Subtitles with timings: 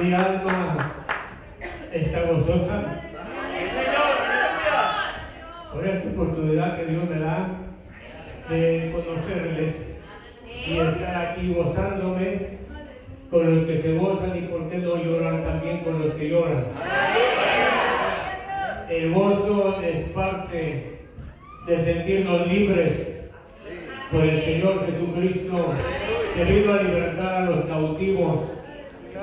[0.00, 0.94] Mi alma
[1.92, 3.00] está gozosa.
[5.72, 7.48] Por esta oportunidad que Dios me da
[8.48, 9.74] de conocerles
[10.66, 12.58] y estar aquí gozándome
[13.30, 16.64] con los que se gozan y por qué no llorar también con los que lloran.
[18.88, 20.98] El gozo es parte
[21.66, 23.13] de sentirnos libres
[24.10, 25.74] por el Señor Jesucristo
[26.34, 28.40] que vino a libertar a los cautivos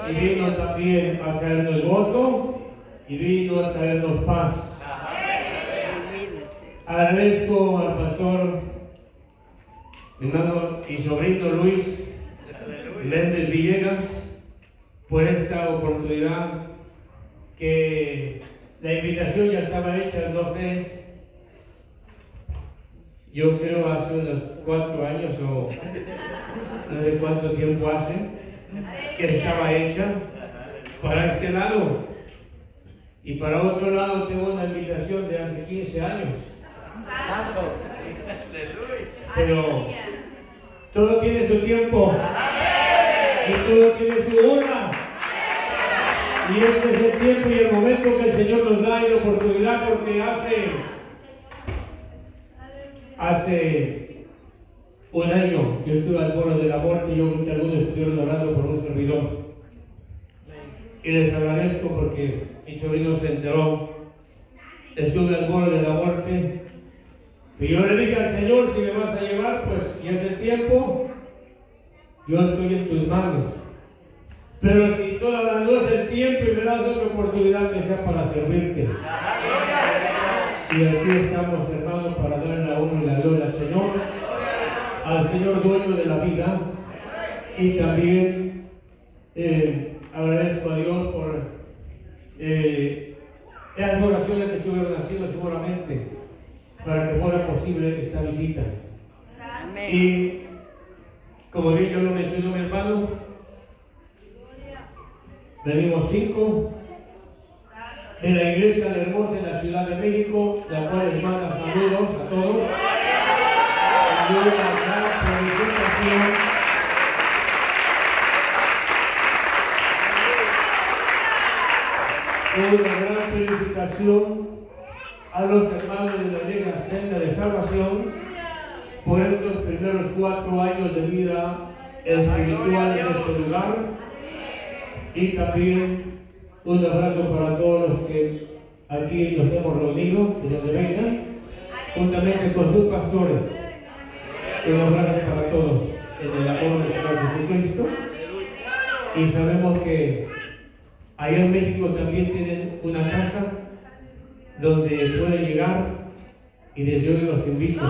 [0.09, 2.61] y vino también a traernos gozo
[3.07, 4.55] y vino a traernos paz.
[6.85, 8.61] Agradezco al pastor
[10.21, 12.07] hermano y sobrino Luis
[13.03, 14.03] Méndez Villegas
[15.09, 16.67] por esta oportunidad
[17.57, 18.41] que
[18.81, 21.00] la invitación ya estaba hecha, no sé,
[23.34, 25.70] yo creo hace unos cuatro años o
[26.91, 28.30] no sé cuánto tiempo hace
[29.18, 30.13] que estaba hecha
[31.01, 32.12] para este lado.
[33.23, 36.29] Y para otro lado tengo una invitación de hace 15 años.
[39.35, 39.88] Pero
[40.93, 42.13] todo tiene su tiempo
[43.48, 44.91] y todo tiene su hora.
[46.54, 49.16] Y este es el tiempo y el momento que el Señor nos da y la
[49.18, 50.71] oportunidad porque hace,
[53.21, 54.25] hace
[55.13, 58.53] un año yo estuve al borde de la muerte y yo que algunos estuvieron orando
[58.53, 59.41] por un servidor.
[61.03, 63.89] Y les agradezco porque mi sobrino se enteró.
[64.95, 66.61] Estuve al borde de la muerte.
[67.59, 71.09] Y yo le dije al Señor, si me vas a llevar, pues ya es tiempo.
[72.27, 73.53] Yo estoy en tus manos.
[74.61, 78.31] Pero si todavía no es el tiempo y me das otra oportunidad que sea para
[78.31, 78.88] servirte.
[80.72, 83.91] Y aquí estamos, hermanos, para la honra y la gloria al Señor,
[85.06, 86.59] al Señor dueño de la vida.
[87.57, 88.69] Y también
[89.35, 91.41] eh, agradezco a Dios por
[92.40, 93.17] eh,
[93.78, 96.07] esas oraciones que estuvieron haciendo seguramente
[96.85, 98.61] para que fuera posible esta visita.
[99.91, 100.41] Y
[101.51, 103.09] como bien yo lo mencionó mi hermano,
[105.66, 106.72] venimos cinco
[108.21, 112.09] de la iglesia de Hermosa en la Ciudad de México, la cual les manda saludos
[112.21, 112.57] a todos.
[122.57, 124.49] Una gran felicitación
[125.33, 128.11] a los hermanos de la Iglesia Senda de Salvación
[129.05, 131.57] por estos primeros cuatro años de vida
[132.05, 133.75] espiritual en este lugar.
[135.15, 136.10] Y también
[136.63, 138.47] un abrazo para todos los que
[138.89, 141.19] aquí nos hemos reunido, de donde vengan,
[141.95, 143.41] juntamente con sus pastores.
[144.67, 145.81] Un abrazo para todos
[146.22, 147.88] en el amor del Señor Jesucristo.
[149.16, 150.27] Y sabemos que
[151.17, 153.51] allá en México también tienen una casa
[154.59, 155.85] donde pueden llegar
[156.75, 157.81] y desde hoy los invito.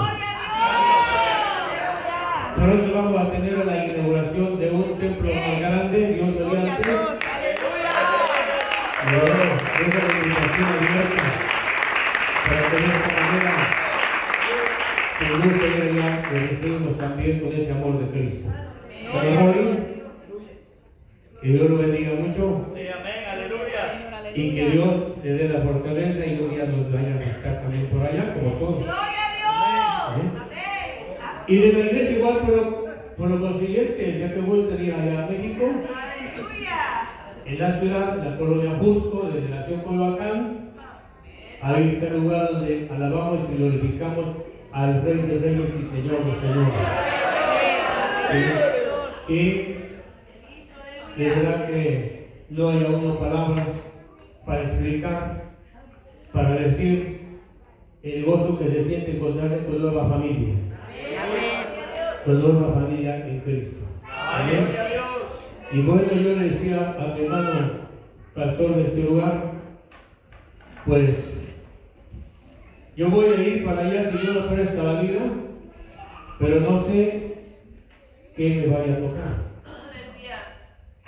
[2.56, 7.21] Pronto vamos a tener la inauguración de un templo más grande, Dios mediante.
[9.12, 9.24] Es la
[10.16, 11.24] invitación abierta
[12.48, 13.54] para que de esta manera
[15.20, 18.50] el grupo de allá que recibimos también con ese amor de Cristo.
[19.12, 19.84] Pero hoy,
[21.42, 24.32] que Dios lo bendiga mucho Sí, amén, aleluya.
[24.34, 27.88] y que Dios le dé la fortaleza y un día nos vaya a buscar también
[27.88, 28.86] por allá, como todos.
[29.44, 30.32] Amén.
[31.48, 32.86] Y de la iglesia igual, pero
[33.18, 35.66] por lo consiguiente, ya que voy tenía allá a México,
[37.52, 40.72] en la ciudad, en la colonia Jusco, de la nación Coyoacán,
[41.62, 44.26] ahí está el lugar donde alabamos y glorificamos
[44.72, 46.74] al Rey de Reyes y Señor de Señores.
[49.28, 49.34] Y,
[51.18, 53.68] y de verdad que no hay aún palabras
[54.46, 55.44] para explicar,
[56.32, 57.22] para decir
[58.02, 60.56] el gozo que se siente encontrarse con nueva familia,
[62.24, 63.86] con nueva familia en Cristo.
[64.09, 64.91] Amén.
[65.73, 67.72] Y bueno, yo le decía a mi hermano
[68.35, 69.52] pastor de este lugar,
[70.85, 71.16] pues
[72.97, 75.22] yo voy a ir para allá si Dios me presta la vida,
[76.40, 77.38] pero no sé
[78.35, 79.52] qué me vaya a tocar.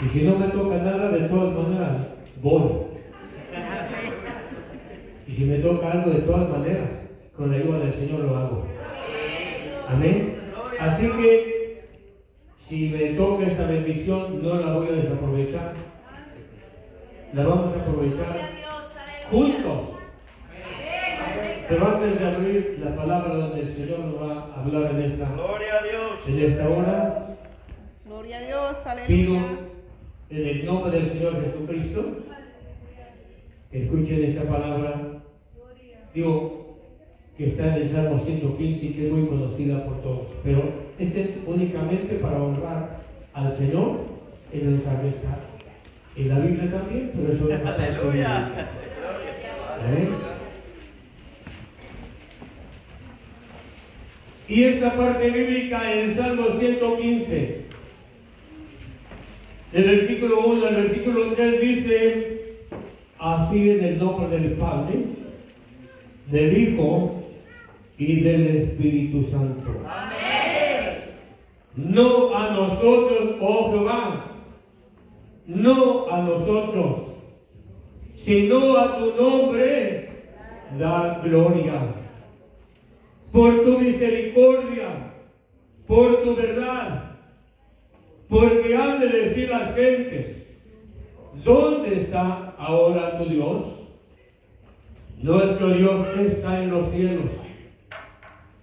[0.02, 2.08] Y si no me toca nada, de todas maneras,
[2.42, 2.72] voy.
[5.28, 6.90] Y si me toca algo, de todas maneras,
[7.36, 8.68] con la ayuda del Señor lo hago.
[9.88, 10.40] Amén.
[10.80, 11.53] Así que,
[12.68, 15.74] si me toca esta bendición, no la voy a desaprovechar.
[17.34, 18.50] La vamos a aprovechar
[19.30, 19.80] juntos.
[21.68, 25.32] Pero antes de abrir la palabra donde el Señor nos va a hablar en esta,
[25.34, 26.28] Gloria a Dios.
[26.28, 27.38] en esta hora,
[28.06, 28.78] Gloria a Dios,
[29.08, 29.36] Pido
[30.30, 32.18] en el nombre del Señor Jesucristo,
[33.72, 35.24] escuchen esta palabra.
[36.14, 36.78] Digo
[37.38, 41.22] que está en el Salmo 115 y que es muy conocida por todos, pero este
[41.22, 43.02] es únicamente para honrar
[43.34, 44.02] al Señor
[44.52, 45.40] en el salmista.
[46.16, 48.52] En la Biblia también, pero eso es Aleluya.
[49.96, 50.10] ¿Eh?
[54.48, 57.62] Y esta parte bíblica en Salmo 115,
[59.72, 62.68] del versículo 1 al versículo 3 dice,
[63.18, 65.00] así en el nombre del Padre,
[66.30, 67.24] del Hijo
[67.98, 69.82] y del Espíritu Santo.
[71.76, 74.26] No a nosotros, oh Jehová,
[75.48, 76.96] no a nosotros,
[78.16, 80.10] sino a tu nombre
[80.78, 81.82] da gloria.
[83.32, 85.14] Por tu misericordia,
[85.88, 87.14] por tu verdad,
[88.30, 90.46] porque han de decir las gentes,
[91.44, 93.64] ¿dónde está ahora tu Dios?
[95.22, 97.26] Nuestro Dios está en los cielos.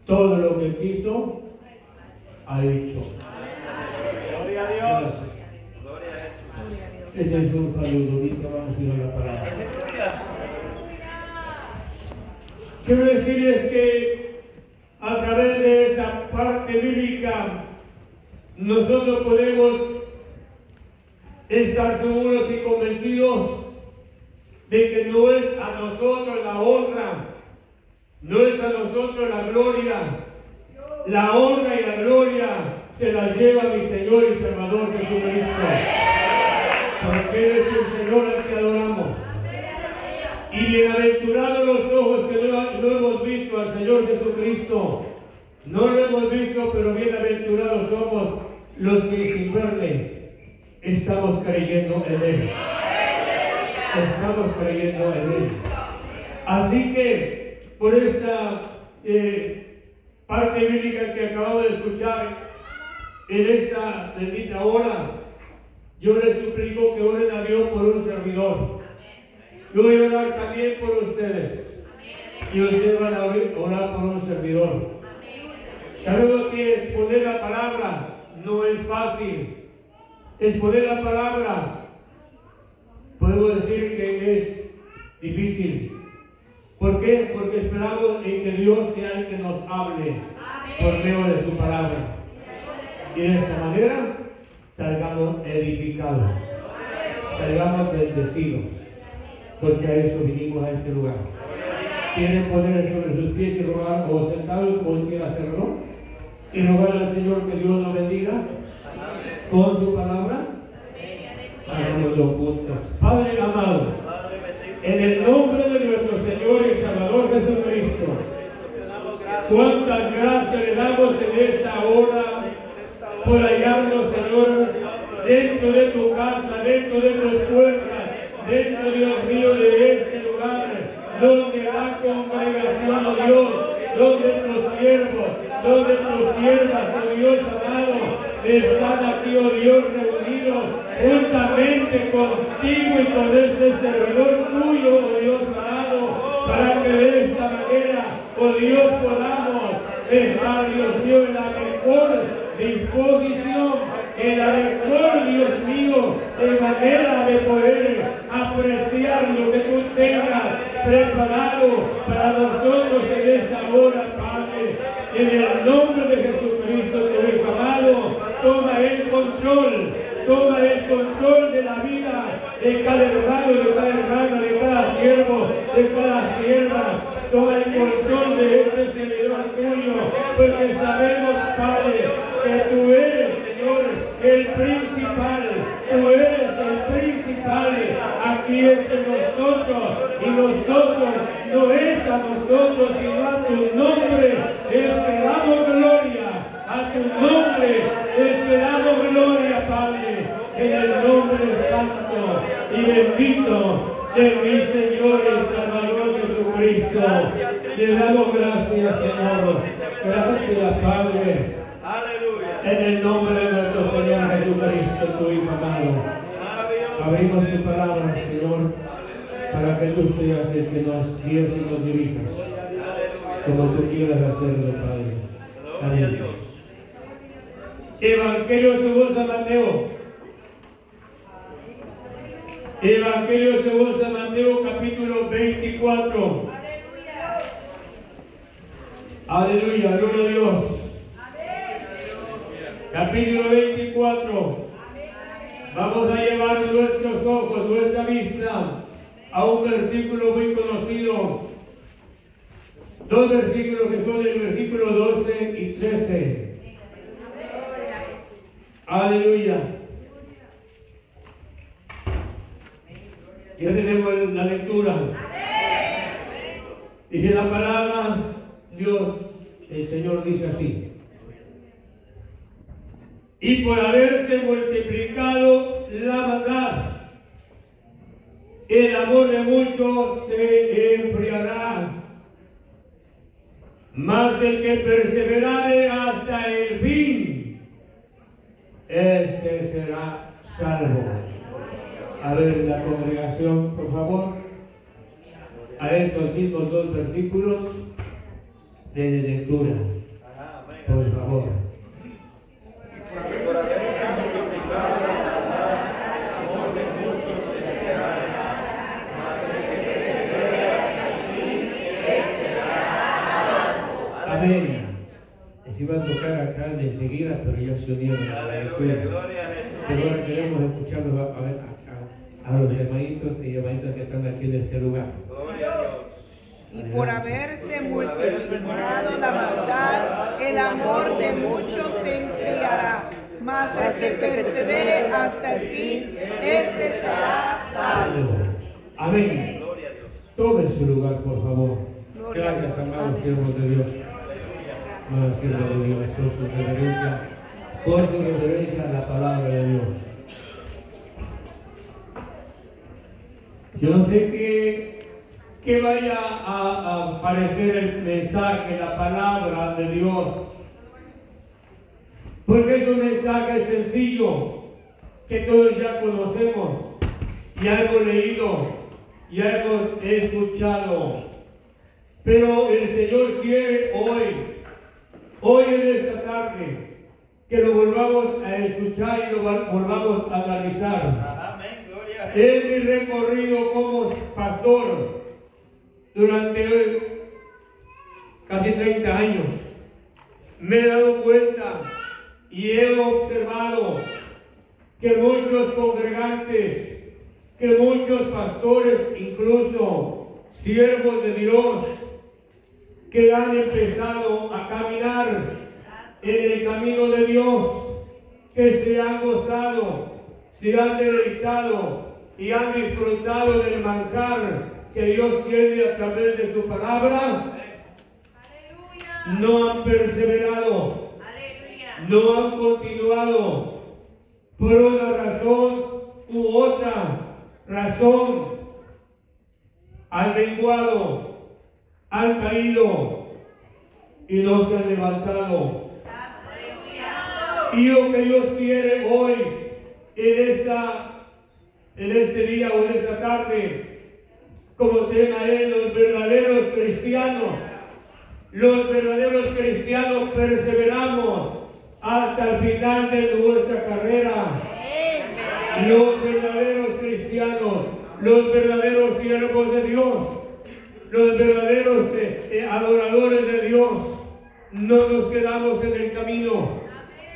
[0.07, 1.43] Todo lo que quiso,
[2.51, 3.07] ha hecho.
[4.29, 5.15] Gloria a Dios.
[5.83, 7.15] Gloria a Jesús.
[7.15, 9.53] Este es un saludo, ahorita vamos a ir a la palabra.
[12.85, 14.41] Quiero decirles que
[15.01, 17.65] a través de esta parte bíblica
[18.57, 19.81] nosotros podemos
[21.49, 23.51] estar seguros y convencidos
[24.71, 27.27] de que no es a nosotros la honra,
[28.23, 30.30] no es a nosotros la gloria.
[31.07, 32.47] La honra y la gloria
[32.99, 35.63] se la lleva mi Señor y Salvador Jesucristo.
[37.07, 39.07] Porque Él es el Señor al que adoramos.
[40.53, 45.07] Y bienaventurados los ojos que no, hemos visto al Señor Jesucristo.
[45.65, 48.29] No lo hemos visto, pero bienaventurados somos
[48.77, 50.31] los que sin verle
[50.83, 52.51] estamos creyendo en Él.
[54.07, 55.49] Estamos creyendo en Él.
[56.47, 58.63] Así que por esta
[59.05, 59.70] eh,
[60.31, 62.51] parte bíblica que acabamos de escuchar
[63.29, 65.11] en esta bendita hora,
[66.01, 68.81] yo les suplico que oren a Dios por un servidor.
[69.75, 71.83] Yo voy a orar también por ustedes.
[72.55, 75.01] Y ustedes van a orar por un servidor.
[76.05, 79.57] Sabemos que exponer la palabra no es fácil.
[80.39, 81.87] Exponer la palabra,
[83.19, 86.00] podemos decir que es difícil.
[86.81, 87.31] ¿Por qué?
[87.35, 90.15] Porque esperamos en que Dios sea el que nos hable
[90.81, 92.17] por medio de su palabra.
[93.15, 94.17] Y de esta manera
[94.79, 96.31] salgamos edificados,
[97.39, 98.63] salgamos bendecidos,
[99.61, 101.17] porque a eso vinimos a este lugar.
[102.15, 105.77] Quieren poner sobre sus pies y rogar o sentados como quiera hacerlo
[106.55, 108.33] y rogar al Señor que Dios nos bendiga
[109.51, 110.47] con su palabra.
[111.71, 112.79] Hagámoslo juntos.
[112.99, 114.10] Padre amado.
[114.83, 118.07] En el nombre de nuestro Señor y Salvador Jesucristo,
[119.49, 122.25] cuántas gracias le damos en esta hora
[123.25, 124.69] por hallarnos, Señor,
[125.27, 128.11] dentro de tu casa, dentro de tus puertas,
[128.49, 130.67] dentro, Dios mío, de este lugar,
[131.21, 133.51] donde la congregación, oh Dios,
[133.99, 135.29] donde tus siervos,
[135.63, 137.95] donde tus siervas, oh Dios amado,
[138.45, 139.85] están aquí, oh Dios,
[140.49, 148.05] juntamente contigo y con este servidor tuyo, oh Dios amado, para que de esta manera,
[148.39, 149.73] oh Dios, podamos
[150.11, 153.75] estar, Dios mío, en la mejor disposición,
[154.19, 160.43] en la mejor, Dios mío, de manera de poder apreciar lo que tú tengas
[160.85, 161.69] preparado
[162.07, 164.77] para nosotros en esta hora, Padre.
[165.17, 169.93] En el nombre de Jesucristo, tu Hijo amado, toma el control,
[170.31, 172.25] toma el control de la vida
[172.63, 176.85] de cada hermano, de cada hermana, de cada siervo, de cada sierva.
[177.33, 179.95] Toma el control de este servidor tuyo,
[180.37, 182.01] porque sabemos, Padre,
[182.45, 183.83] que tú eres, Señor,
[184.23, 185.43] el principal,
[185.91, 187.73] tú eres el principal.
[188.25, 189.83] Aquí entre nosotros,
[190.25, 191.13] y nosotros
[191.53, 194.35] no es a nosotros, sino a tu nombre,
[194.71, 196.29] esperamos gloria,
[196.69, 197.40] a tu nombre,
[202.73, 207.01] y bendito de mi Señor y Salvador Jesucristo.
[207.77, 209.63] Te damos gracias, Señor.
[210.05, 211.57] Gracias, Padre.
[211.83, 212.61] Aleluya.
[212.65, 216.21] En el nombre de nuestro Señor Jesucristo, tu Hijo amado.
[217.03, 218.73] Abrimos tu palabra, Señor,
[219.53, 222.25] para que tú seas el que nos guíes y nos dirijas,
[223.47, 225.15] como tú quieras hacerlo, Padre.
[225.83, 226.21] Amén.
[228.01, 230.00] Evangelio según San Mateo.
[232.83, 236.51] Evangelio según San Mateo capítulo 24.
[239.29, 240.65] Aleluya, gloria a Dios.
[242.91, 244.71] Capítulo 24.
[245.77, 248.85] Vamos a llevar nuestros ojos, nuestra vista
[249.31, 251.51] a un versículo muy conocido.
[253.11, 256.61] Dos versículos que son el versículo 12 y 13.
[258.87, 259.80] Aleluya.
[263.61, 264.97] Ya tenemos la lectura.
[267.11, 268.17] Dice la palabra,
[268.79, 269.17] Dios,
[269.71, 270.93] el Señor dice así.
[273.41, 276.91] Y por haberse multiplicado la maldad,
[278.69, 281.91] el amor de muchos se enfriará.
[283.93, 287.61] Mas el que perseverare hasta el fin,
[288.89, 291.20] este será salvo.
[292.23, 294.35] A ver la congregación, por favor,
[295.79, 297.65] a estos mismos dos versículos
[298.95, 299.75] de lectura,
[300.87, 301.45] por favor.
[314.27, 314.81] Amén.
[315.67, 318.95] Les iba a tocar acá de enseguida, pero ya se unieron a la lectura.
[319.89, 321.61] Pero ahora queremos escucharlos a, ver,
[322.51, 325.07] a- los hermanitos y hermanitas que están aquí en este lugar.
[325.29, 325.93] Gloria a Dios.
[326.73, 333.05] Y por haberse multiplicado la maldad, el amor de muchos se enfriará.
[333.43, 338.37] Mas el que persevere hasta el fin, este será salvo.
[338.99, 339.61] Amén.
[339.61, 340.11] Gloria a Dios.
[340.37, 341.79] Tomen su lugar, por favor.
[342.15, 343.87] Gloria a Gracias, amados siervos de Dios.
[345.11, 347.21] Amados siervos de Dios, con su reverencia,
[347.85, 349.83] su reverencia a la palabra de Dios.
[353.81, 355.09] Yo no sé que,
[355.65, 360.27] que vaya a, a parecer el mensaje, la palabra de Dios.
[362.47, 364.65] Porque es un mensaje sencillo
[365.29, 366.71] que todos ya conocemos,
[367.63, 368.67] ya hemos leído,
[369.31, 371.31] ya hemos escuchado.
[372.25, 374.25] Pero el Señor quiere hoy,
[375.41, 376.97] hoy en esta tarde,
[377.49, 381.30] que lo volvamos a escuchar y lo vol- volvamos a analizar.
[382.33, 385.21] En mi recorrido como pastor
[386.15, 387.29] durante
[388.47, 389.47] casi 30 años,
[390.61, 391.83] me he dado cuenta
[392.49, 394.01] y he observado
[395.01, 397.15] que muchos congregantes,
[397.59, 401.85] que muchos pastores, incluso siervos de Dios,
[403.11, 405.57] que han empezado a caminar
[406.23, 407.73] en el camino de Dios,
[408.55, 410.13] que se han gozado,
[410.61, 412.10] se han deleitado
[412.41, 417.53] y han disfrutado del manjar que Dios tiene a través de su palabra,
[419.39, 421.11] no han perseverado,
[422.09, 423.81] no han continuado.
[424.59, 425.85] Por una razón
[426.31, 427.19] u otra
[427.69, 428.61] razón,
[430.09, 431.51] han menguado,
[432.09, 433.27] han caído
[434.29, 435.91] y no se han levantado.
[437.75, 439.35] Y lo que Dios quiere hoy,
[440.17, 441.10] en, esta,
[441.97, 443.91] en este día o en esta tarde,
[444.77, 447.55] como tema es los verdaderos cristianos.
[448.53, 451.59] Los verdaderos cristianos perseveramos
[452.01, 454.49] hasta el final de nuestra carrera.
[455.87, 457.87] Los verdaderos cristianos,
[458.23, 460.29] los verdaderos siervos de Dios,
[461.11, 463.93] los verdaderos eh, eh, adoradores de Dios,
[464.73, 466.81] no nos quedamos en el camino.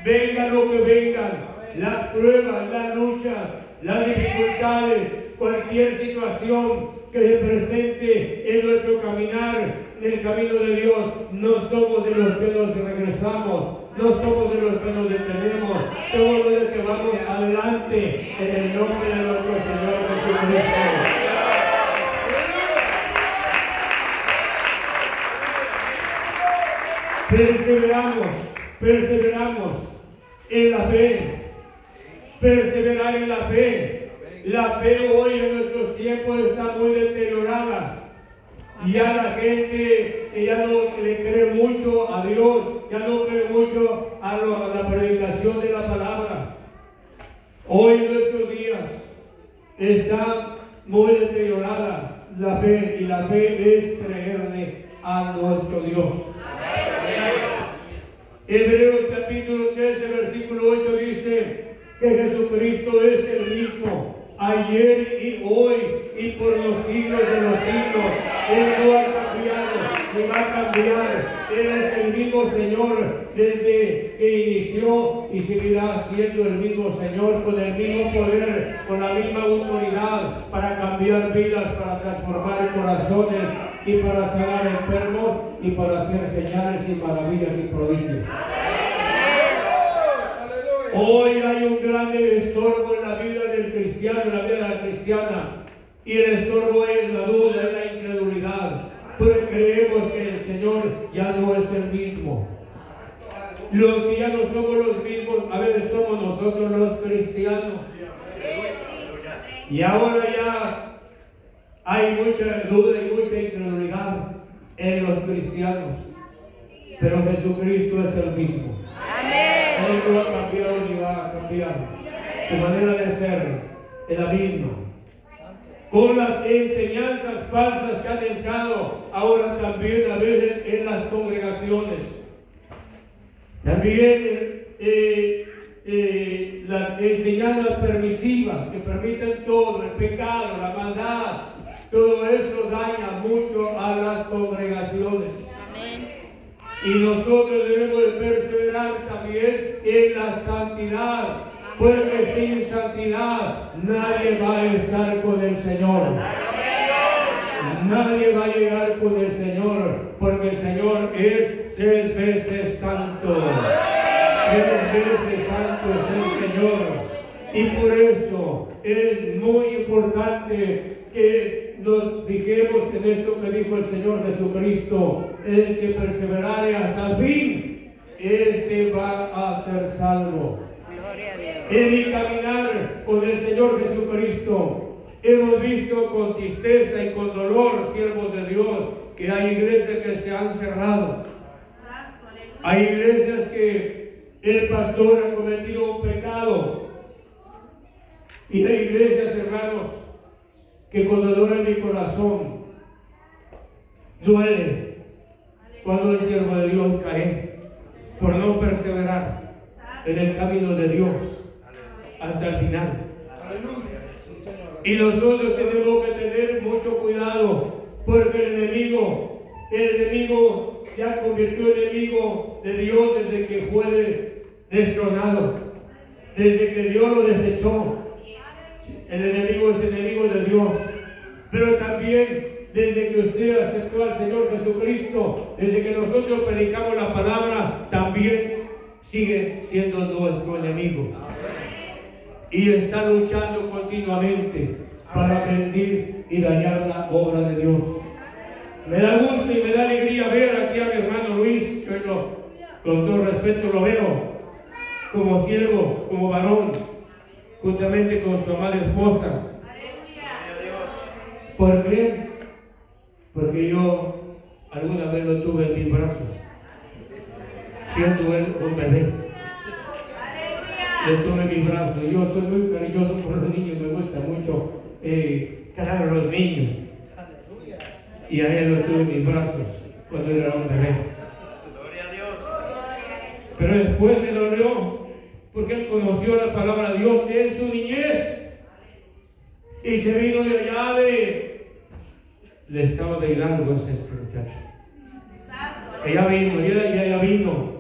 [0.04, 1.32] Venga lo que vengan,
[1.78, 10.12] las pruebas, las luchas, las dificultades, cualquier situación que se presente en nuestro caminar, en
[10.12, 14.80] el camino de Dios, no somos de los que nos regresamos, no somos de los
[14.80, 19.96] que nos detenemos, somos de los que vamos adelante en el nombre de nuestro Señor
[20.24, 20.80] Jesucristo.
[27.30, 28.26] Perseveramos,
[28.80, 29.72] perseveramos
[30.48, 31.33] en la fe,
[32.44, 34.10] perseverar en la fe.
[34.44, 38.00] La fe hoy en nuestros tiempos está muy deteriorada.
[38.84, 43.44] Y ya la gente que ya no le cree mucho a Dios, ya no cree
[43.48, 46.56] mucho a, lo- a la predicación de la palabra.
[47.66, 48.80] Hoy en nuestros días
[49.78, 53.46] está muy deteriorada la fe y la fe
[53.78, 56.12] es creerle a nuestro Dios.
[58.46, 60.68] Hebreos capítulo 13, versículo
[62.04, 65.76] que Jesucristo es el mismo, ayer y hoy
[66.18, 68.12] y por los siglos de los siglos.
[68.52, 69.76] Él no ha cambiado,
[70.14, 71.46] ni va a cambiar.
[71.50, 77.58] Él es el mismo Señor desde que inició y seguirá siendo el mismo Señor con
[77.58, 83.42] el mismo poder, con la misma autoridad para cambiar vidas, para transformar corazones
[83.86, 88.24] y para sanar enfermos y para hacer señales y maravillas y prodigios.
[90.96, 94.80] Hoy hay un grande estorbo en la vida del cristiano, en la vida de la
[94.80, 95.64] cristiana.
[96.04, 98.88] Y el estorbo es la duda, es la incredulidad.
[99.18, 100.82] Pues creemos que el Señor
[101.12, 102.48] ya no es el mismo.
[103.72, 107.80] Los que ya no somos los mismos, a veces somos nosotros los cristianos.
[109.70, 110.98] Y ahora ya
[111.84, 114.36] hay mucha duda y mucha incredulidad
[114.76, 115.90] en los cristianos.
[117.00, 118.74] Pero Jesucristo es el mismo.
[119.90, 120.00] Él
[122.48, 123.60] Su manera de ser
[124.08, 124.68] es la misma.
[125.90, 132.00] Con las enseñanzas falsas que han entrado ahora también a veces en las congregaciones.
[133.62, 135.46] También eh,
[135.86, 141.42] eh, las enseñanzas permisivas que permiten todo, el pecado, la maldad,
[141.92, 145.30] todo eso daña mucho a las congregaciones.
[146.84, 151.44] Y nosotros debemos de perseverar también en la santidad,
[151.78, 156.08] porque sin santidad nadie va a estar con el Señor.
[157.88, 163.44] Nadie va a llegar con el Señor, porque el Señor es tres veces santo.
[164.52, 167.04] Tres veces santo es el Señor.
[167.54, 174.24] Y por eso es muy importante que nos fijemos en esto que dijo el Señor
[174.26, 180.60] Jesucristo, el que perseverare hasta el fin, este va a ser salvo.
[181.70, 188.34] En mi caminar con el Señor Jesucristo, hemos visto con tristeza y con dolor, siervos
[188.34, 188.78] de Dios,
[189.16, 191.24] que hay iglesias que se han cerrado.
[192.62, 196.88] Hay iglesias que el pastor ha cometido un pecado.
[198.48, 200.03] Y hay iglesias, hermanos,
[200.94, 202.66] que cuando duele mi corazón,
[204.24, 204.94] duele
[205.82, 207.58] cuando el siervo de Dios cae
[208.20, 209.54] por no perseverar
[210.06, 211.16] en el camino de Dios
[212.20, 212.98] hasta el final.
[214.84, 221.72] Y nosotros tenemos que tener mucho cuidado porque el enemigo, el enemigo se ha convertido
[221.72, 225.54] en enemigo de Dios desde que fue destronado,
[226.36, 228.03] desde que Dios lo desechó.
[229.10, 230.68] El enemigo es enemigo de Dios.
[231.50, 237.88] Pero también desde que usted aceptó al Señor Jesucristo, desde que nosotros predicamos la palabra,
[237.90, 238.64] también
[239.02, 241.10] sigue siendo nuestro enemigo.
[242.50, 244.76] Y está luchando continuamente
[245.12, 247.80] para rendir y dañar la obra de Dios.
[248.88, 251.84] Me da gusto y me da alegría ver aquí a mi hermano Luis,
[252.82, 254.34] con todo respeto lo veo
[255.12, 256.72] como siervo, como varón,
[257.64, 259.42] juntamente con su amada esposa.
[261.56, 262.28] ¿Por qué?
[263.32, 264.36] Porque yo
[264.70, 266.28] alguna vez lo tuve en mis brazos,
[267.94, 269.12] siendo él un bebé.
[271.08, 272.02] Lo tuve en mis brazos.
[272.02, 276.70] Yo soy muy cariñoso por los niños, me gusta mucho eh, a los niños.
[278.28, 279.66] Y a él lo tuve en mis brazos
[280.10, 280.96] cuando era un bebé.
[283.58, 285.03] Pero después me dolió
[285.54, 288.50] porque él conoció la palabra de Dios en su niñez.
[289.84, 291.44] Y se vino de allá de
[292.68, 294.50] le estaba de Hidalgo ese muchacho.
[296.04, 297.74] Ella vino ella ya vino.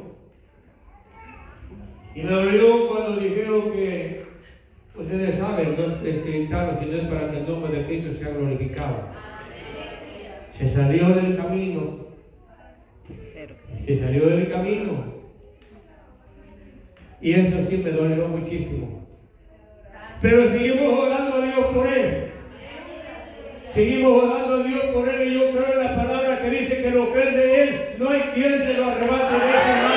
[2.14, 4.24] Y me dolió cuando dijeron que
[4.94, 9.08] ustedes saben no es cristiano sino es para que el nombre de Cristo sea glorificado.
[10.58, 12.04] Se salió del camino.
[13.84, 15.13] Se salió del camino
[17.24, 19.02] y eso sí me dolió muchísimo.
[20.20, 22.32] Pero seguimos orando a Dios por él.
[23.72, 26.90] Seguimos orando a Dios por él y yo creo en la palabra que dice que
[26.90, 29.94] lo que es de él, no hay quien se lo arrebate de esa mano.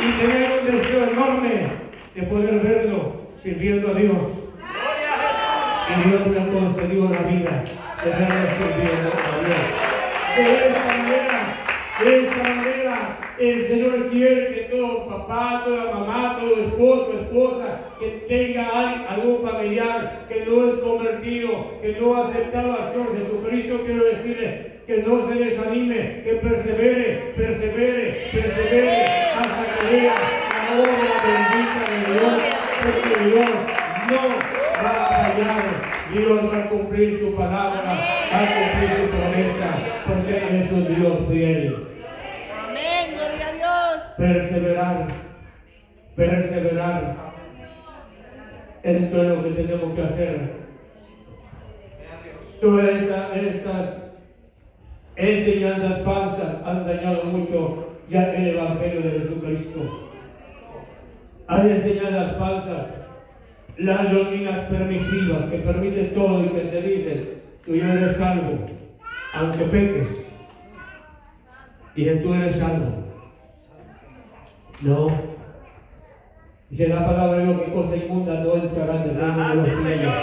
[0.00, 1.66] Y tener un deseo enorme
[2.16, 4.16] de poder verlo sirviendo a Dios.
[5.88, 7.64] Y Dios me ha concedido la vida
[8.04, 9.91] de verlo sirviendo a Dios.
[10.34, 11.38] De esta manera,
[12.02, 18.24] de esta manera, el Señor quiere que todo papá, toda mamá, todo esposo, esposa, que
[18.28, 18.66] tenga
[19.10, 24.72] algún familiar que no es convertido, que no ha aceptado al Señor Jesucristo, quiero decirle
[24.86, 29.04] que no se desanime, que persevere, persevere, persevere
[29.36, 32.34] hasta que vea la obra bendita de Dios,
[32.82, 33.50] porque Dios
[34.08, 34.22] no
[34.82, 39.16] va a fallar, Dios va a cumplir su palabra, va a cumplir su
[40.94, 41.86] Dios fiel.
[42.68, 44.04] Amén, gloria a Dios.
[44.18, 45.06] Perseverar,
[46.16, 47.16] perseverar.
[48.82, 50.62] Esto es lo que tenemos que hacer.
[52.60, 53.88] Todas esta- estas
[55.16, 60.10] enseñanzas falsas han dañado mucho ya el Evangelio de Jesucristo.
[61.48, 62.86] Hay enseñanzas falsas,
[63.78, 67.28] las doctrinas permisivas que permiten todo y que te dicen,
[67.64, 68.66] tú ya eres salvo,
[69.34, 70.08] aunque peques.
[71.94, 73.04] Dicen, tú eres salvo.
[74.82, 75.08] No.
[76.70, 79.82] Dice la palabra de Dios que cosa inmunda no entrará en el reino de los
[79.82, 80.14] cielos.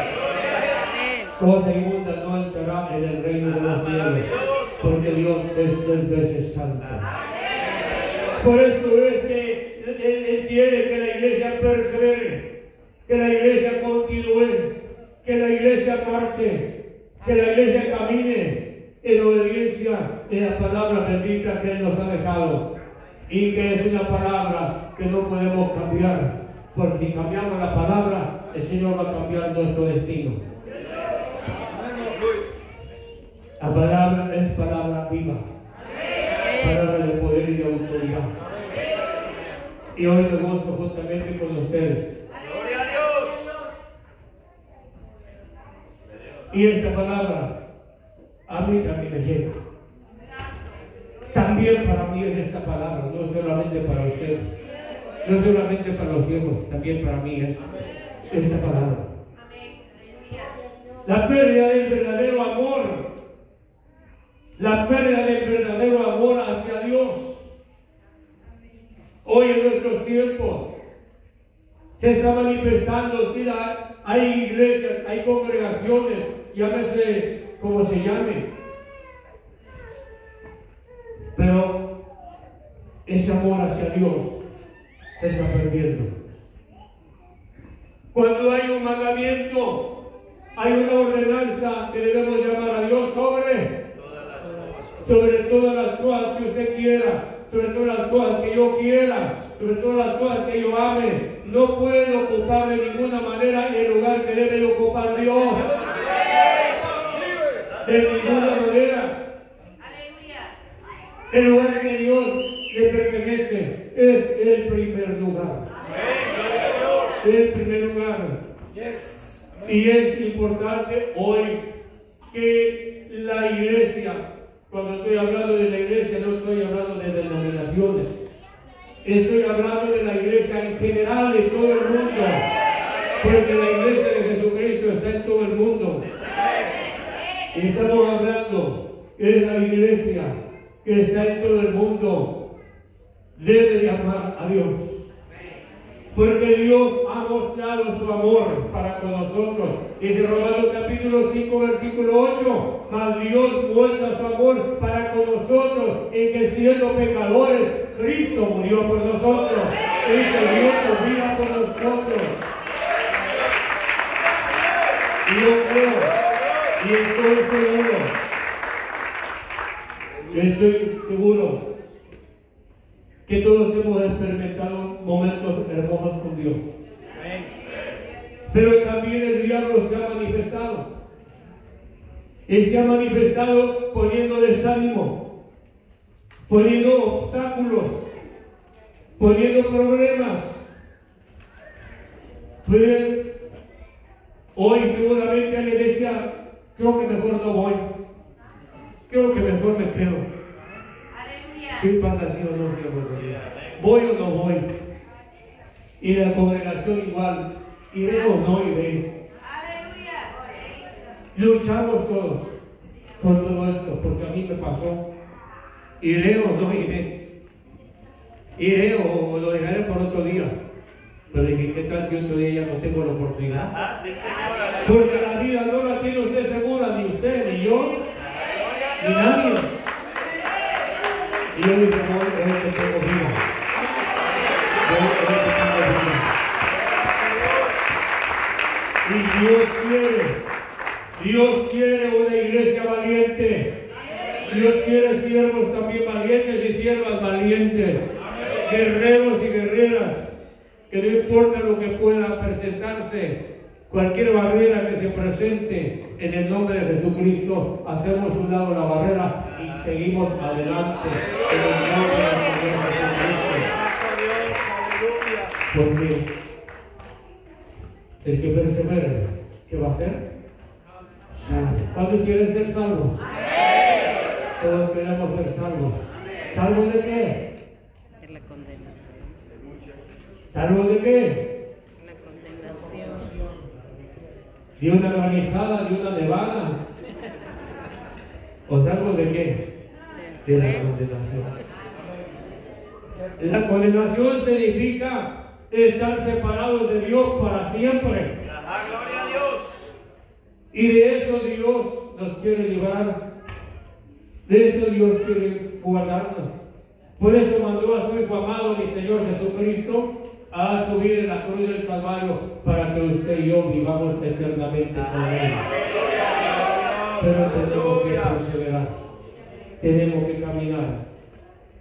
[1.39, 4.25] Cosa inmunda no entrará en el reino de los cielos.
[4.81, 6.85] Porque Dios es tres veces santo.
[8.43, 12.48] Por esto es que Él, Él quiere que la iglesia persevere,
[13.09, 14.47] que la iglesia continúe,
[15.25, 16.85] que la iglesia marche,
[17.25, 22.75] que la iglesia camine en obediencia de la palabra bendita que Él nos ha dejado
[23.27, 26.39] y que es una palabra que no podemos cambiar.
[26.75, 30.31] Porque si cambiamos la palabra, el Señor va a cambiar nuestro destino.
[33.59, 35.33] La palabra es palabra viva,
[36.63, 38.29] palabra de poder y de autoridad.
[39.97, 42.19] Y hoy me gozo justamente con ustedes.
[42.51, 42.99] Gloria a Dios.
[46.51, 47.67] Y esta palabra
[48.47, 49.51] a mí también me llega.
[51.33, 54.39] También para mí es esta palabra, no solamente para ustedes,
[55.27, 57.57] no solamente para los ciegos, también para mí es
[58.31, 58.97] esta palabra.
[61.05, 62.81] La pérdida del verdadero amor,
[64.57, 67.09] la pérdida del verdadero amor hacia Dios.
[69.25, 70.69] Hoy en nuestros tiempos
[72.01, 73.35] se está manifestando,
[74.03, 78.45] hay iglesias, hay congregaciones, llámese como se llame.
[81.37, 82.03] Pero
[83.07, 84.15] ese amor hacia Dios
[85.21, 86.17] está perdiendo.
[88.11, 90.11] Cuando hay un mandamiento,
[90.57, 93.89] hay una ordenanza que debemos llamar a Dios sobre
[95.07, 99.75] sobre todas las cosas que usted quiera, sobre todas las cosas que yo quiera, sobre
[99.77, 101.39] todas las cosas que yo ame.
[101.45, 105.53] No puede ocupar de ninguna manera el lugar que debe de ocupar Dios.
[107.89, 109.25] De ninguna manera.
[111.33, 112.25] El lugar que Dios
[112.75, 115.67] le pertenece es el primer lugar.
[115.73, 117.35] Amén.
[117.35, 118.17] El primer lugar.
[119.67, 121.61] Y es importante hoy
[122.31, 124.13] que la iglesia,
[124.69, 128.07] cuando estoy hablando de la iglesia, no estoy hablando de denominaciones.
[129.03, 132.21] Estoy hablando de la iglesia en general, de todo el mundo.
[133.23, 136.03] Porque la iglesia de Jesucristo está en todo el mundo.
[137.61, 140.23] Estamos hablando de la iglesia
[140.85, 142.55] que está en todo el mundo.
[143.37, 144.65] Debe de amar a Dios.
[146.15, 149.69] Porque Dios ha mostrado su amor para con nosotros.
[149.99, 152.87] Dice Romanos capítulo 5, versículo 8.
[152.91, 157.61] Mas Dios muestra su amor para con nosotros en que siendo pecadores,
[157.99, 159.61] Cristo murió por nosotros.
[160.07, 162.21] Cristo dio su vida por nosotros.
[165.31, 166.08] Y yo creo,
[166.95, 167.97] estoy seguro,
[170.33, 171.69] estoy seguro
[173.27, 176.55] que todos hemos experimentado momentos hermosos con Dios.
[178.51, 180.99] Pero también el diablo se ha manifestado.
[182.47, 185.51] Él se ha manifestado poniendo desánimo,
[186.47, 187.83] poniendo obstáculos,
[189.19, 190.43] poniendo problemas.
[192.65, 193.27] Pues,
[194.55, 196.38] hoy seguramente a la iglesia
[196.79, 197.73] creo que mejor no voy.
[199.09, 200.17] Creo que mejor me quedo.
[201.81, 202.69] ¿Qué pasa si o no?
[203.81, 204.55] ¿Voy o no voy?
[206.01, 207.57] Y la congregación igual,
[207.93, 209.29] iré o no iré.
[211.35, 212.47] Luchamos todos
[213.21, 215.11] con todo esto, porque a mí me pasó.
[216.01, 217.41] Iré o no iré.
[218.57, 220.49] Iré o lo dejaré por otro día.
[221.31, 223.71] Pero dije, ¿qué tal si otro día ya no tengo la oportunidad?
[223.75, 224.09] Ah, sí.
[224.87, 226.68] Porque la vida no la tiene usted segura, ni
[227.19, 227.97] usted, ni yo,
[229.05, 229.53] ni nadie.
[231.57, 233.29] Y yo dije, no, hoy que tengo vida.
[239.09, 240.23] Y Dios quiere,
[241.23, 243.73] Dios quiere una iglesia valiente.
[244.53, 248.01] Dios quiere siervos también valientes y siervas valientes.
[248.71, 250.15] Guerreros y guerreras.
[250.89, 253.58] Que no importa lo que pueda presentarse,
[253.89, 259.45] Cualquier barrera que se presente en el nombre de Jesucristo, hacemos un lado la barrera
[259.59, 262.21] y seguimos adelante en el nombre
[262.61, 263.79] Señor Jesucristo.
[265.75, 266.09] Porque
[268.25, 269.09] el que persevera,
[269.67, 270.29] ¿qué va a hacer?
[271.95, 273.19] ¿Cuántos quieren ser salvos?
[274.61, 275.93] Todos queremos ser salvos.
[276.53, 277.59] ¿Salvos de qué?
[278.21, 278.93] De la condenación.
[280.53, 281.73] ¿Salvos de qué?
[282.05, 283.69] La condenación.
[284.81, 286.71] ¿De una granizada, de una nevada?
[288.69, 289.89] ¿O salvos de qué?
[290.47, 291.43] De la condenación.
[293.41, 295.39] La condenación significa
[295.71, 298.37] estar separados de Dios para siempre.
[298.89, 299.59] gloria a Dios.
[300.71, 301.85] Y de eso Dios
[302.19, 303.33] nos quiere librar.
[304.47, 306.49] De eso Dios quiere guardarnos.
[307.19, 311.59] Por eso mandó a su Hijo amado, mi Señor Jesucristo, a subir en la cruz
[311.59, 315.53] del Calvario para que usted y yo vivamos eternamente con Él.
[317.21, 318.87] Pero tenemos que perseverar.
[319.81, 321.05] Tenemos que caminar.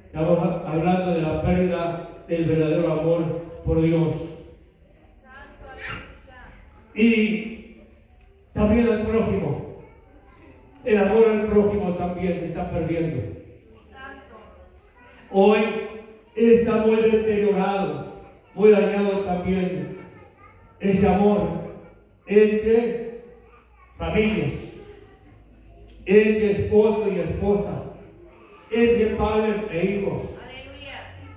[0.07, 3.23] Estamos hablando de la pérdida del verdadero amor
[3.65, 4.15] por Dios.
[6.95, 7.83] Y
[8.53, 9.83] también al prójimo.
[10.85, 13.23] El amor al prójimo también se está perdiendo.
[15.31, 15.61] Hoy
[16.35, 16.97] está muy
[18.59, 19.99] muy dañado también
[20.81, 21.49] ese amor
[22.27, 23.21] entre
[23.97, 24.53] familias,
[26.05, 27.85] entre esposo y esposa,
[28.73, 30.23] entre padres e hijos,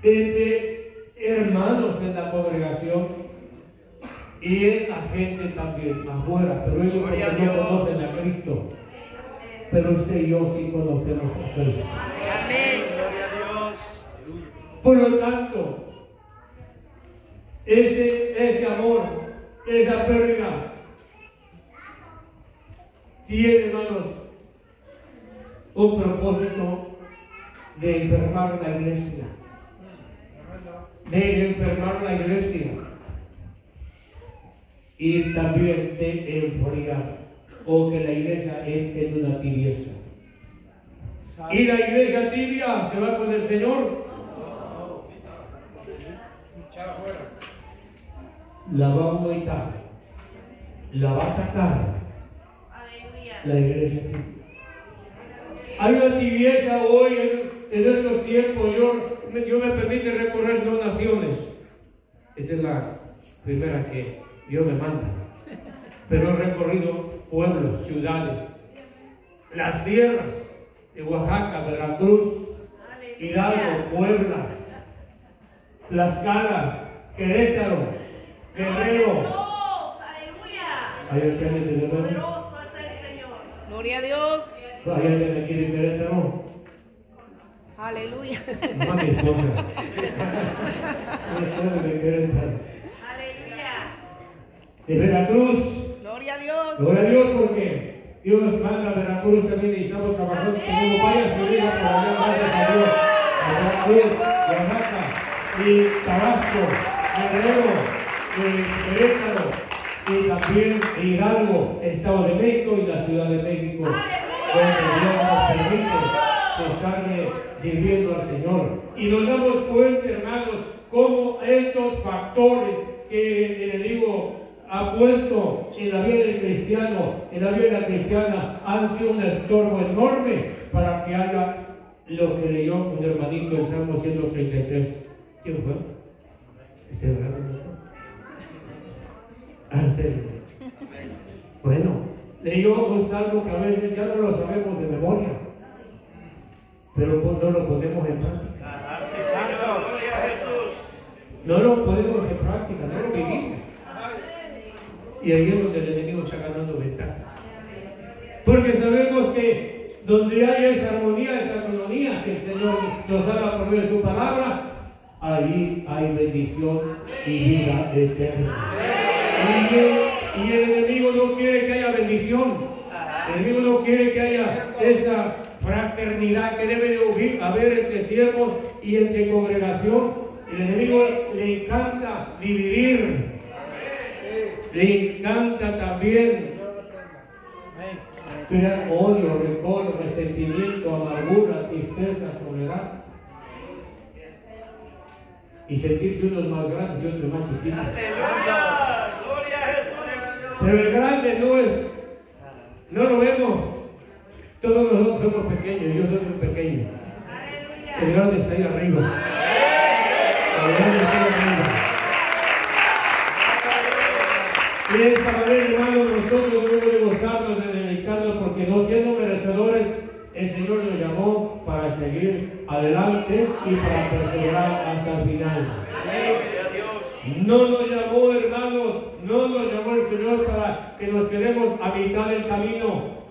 [0.01, 3.07] entre hermanos en la congregación
[4.41, 8.73] y la gente también afuera, pero ellos no conocen a Cristo.
[9.69, 11.86] Pero usted y yo sí conocemos a Cristo.
[12.43, 12.81] Amén.
[12.95, 13.79] Gloria a Dios.
[14.84, 15.90] Por lo tanto,
[17.65, 19.04] ese, ese amor,
[19.67, 20.74] esa pérdida,
[23.28, 24.08] tiene, hermanos,
[25.74, 26.97] un propósito
[27.78, 29.24] de enfermar la iglesia.
[31.10, 32.71] De enfermar la iglesia.
[34.97, 37.21] Y también de enfriar.
[37.65, 39.91] O que la iglesia entre en una tibieza.
[41.52, 44.02] ¿Y la iglesia tibia se va con el Señor?
[48.69, 49.74] La va a aumentar.
[50.93, 52.02] La va a sacar.
[53.45, 54.02] La iglesia.
[55.80, 57.17] Hay una tibieza hoy
[57.71, 58.76] en, estos tiempos.
[58.78, 61.39] Yo, Dios me permite recorrer dos naciones.
[62.36, 63.00] Esta es la
[63.43, 65.08] primera que Dios me manda.
[66.08, 66.91] Pero he recorrido
[67.32, 68.50] pueblos, ciudades,
[69.56, 70.26] las tierras
[70.93, 72.34] de Oaxaca, Veracruz,
[73.19, 74.47] Hidalgo, Puebla,
[75.89, 78.00] Tlaxcala, Querétaro,
[78.55, 79.23] Guerrero.
[81.11, 82.51] ¿Hay alguien de Guerrero?
[83.67, 84.41] Gloria a Dios.
[84.85, 86.43] ¿Hay alguien aquí de Querétaro?
[87.77, 88.39] Aleluya.
[88.85, 89.41] No, mi esposa.
[94.87, 95.59] Soy de Veracruz.
[96.01, 96.77] Gloria a Dios.
[96.79, 100.53] Gloria a Dios porque Dios nos manda a Veracruz también y estamos trabajando.
[100.59, 102.89] Tenemos varias ciudades por allá, gracias a Dios.
[103.41, 103.43] A
[103.87, 105.01] Veracruz, Oaxaca
[105.65, 105.67] y
[106.05, 106.61] Tabasco,
[107.31, 107.71] Guerrero,
[108.39, 109.51] eh, Querétaro
[110.07, 113.83] y también Hidalgo, Estado de México y la Ciudad de México.
[113.83, 116.31] Donde Dios nos permite
[116.73, 117.29] estarle
[117.61, 118.81] sirviendo al Señor.
[118.97, 120.55] Y nos damos cuenta, hermanos,
[120.89, 122.75] cómo estos factores
[123.09, 127.85] que el enemigo ha puesto en la vida del cristiano, en la vida de la
[127.85, 131.57] cristiana, han sido un estorbo enorme para que haya
[132.07, 134.87] lo que leyó un hermanito en Salmo 133.
[135.43, 135.73] ¿Quién fue?
[136.93, 137.50] Este hermano.
[139.71, 140.15] Antes.
[141.63, 141.91] Bueno,
[142.43, 145.29] leyó un salmo que a veces ya no lo sabemos de memoria,
[146.95, 148.99] pero pues no lo ponemos en práctica.
[151.45, 153.60] No lo ponemos en práctica, no lo vivimos.
[155.23, 157.15] Y ahí es donde el enemigo está ganando ventaja.
[158.45, 162.75] Porque sabemos que donde hay esa armonía, esa armonía que el Señor
[163.07, 169.11] nos habla por medio de su palabra, ahí hay bendición y vida eterna.
[169.41, 172.71] Y el, y el enemigo no quiere que haya bendición.
[173.27, 178.97] El enemigo no quiere que haya esa fraternidad que debe de haber entre siervos y
[178.97, 180.13] entre congregación.
[180.54, 183.32] El enemigo le encanta dividir.
[184.73, 186.51] Le encanta también
[188.47, 193.00] crear odio, rencor, resentimiento, amargura, tristeza, soledad.
[195.71, 197.79] Y sentirse unos más grandes y otros más chiquitos.
[197.79, 198.57] Aleluya.
[199.23, 199.99] Gloria a Jesús.
[200.60, 201.71] Pero el grande no es,
[202.89, 203.60] no lo vemos.
[204.60, 206.88] Todos nosotros somos pequeños, yo soy muy pequeño.
[208.01, 208.99] El grande está ahí arriba.
[210.67, 211.65] El grande está ahí arriba.
[214.93, 219.88] Y de esta manera, hermanos, nosotros debemos de gozarnos, de dedicarnos, porque no siendo merecedores,
[220.34, 225.67] el Señor nos llamó para seguir adelante y para perseverar hasta el final.
[227.45, 232.27] No nos llamó, hermanos, no nos llamó el Señor para que nos quedemos a mitad
[232.27, 233.21] del camino.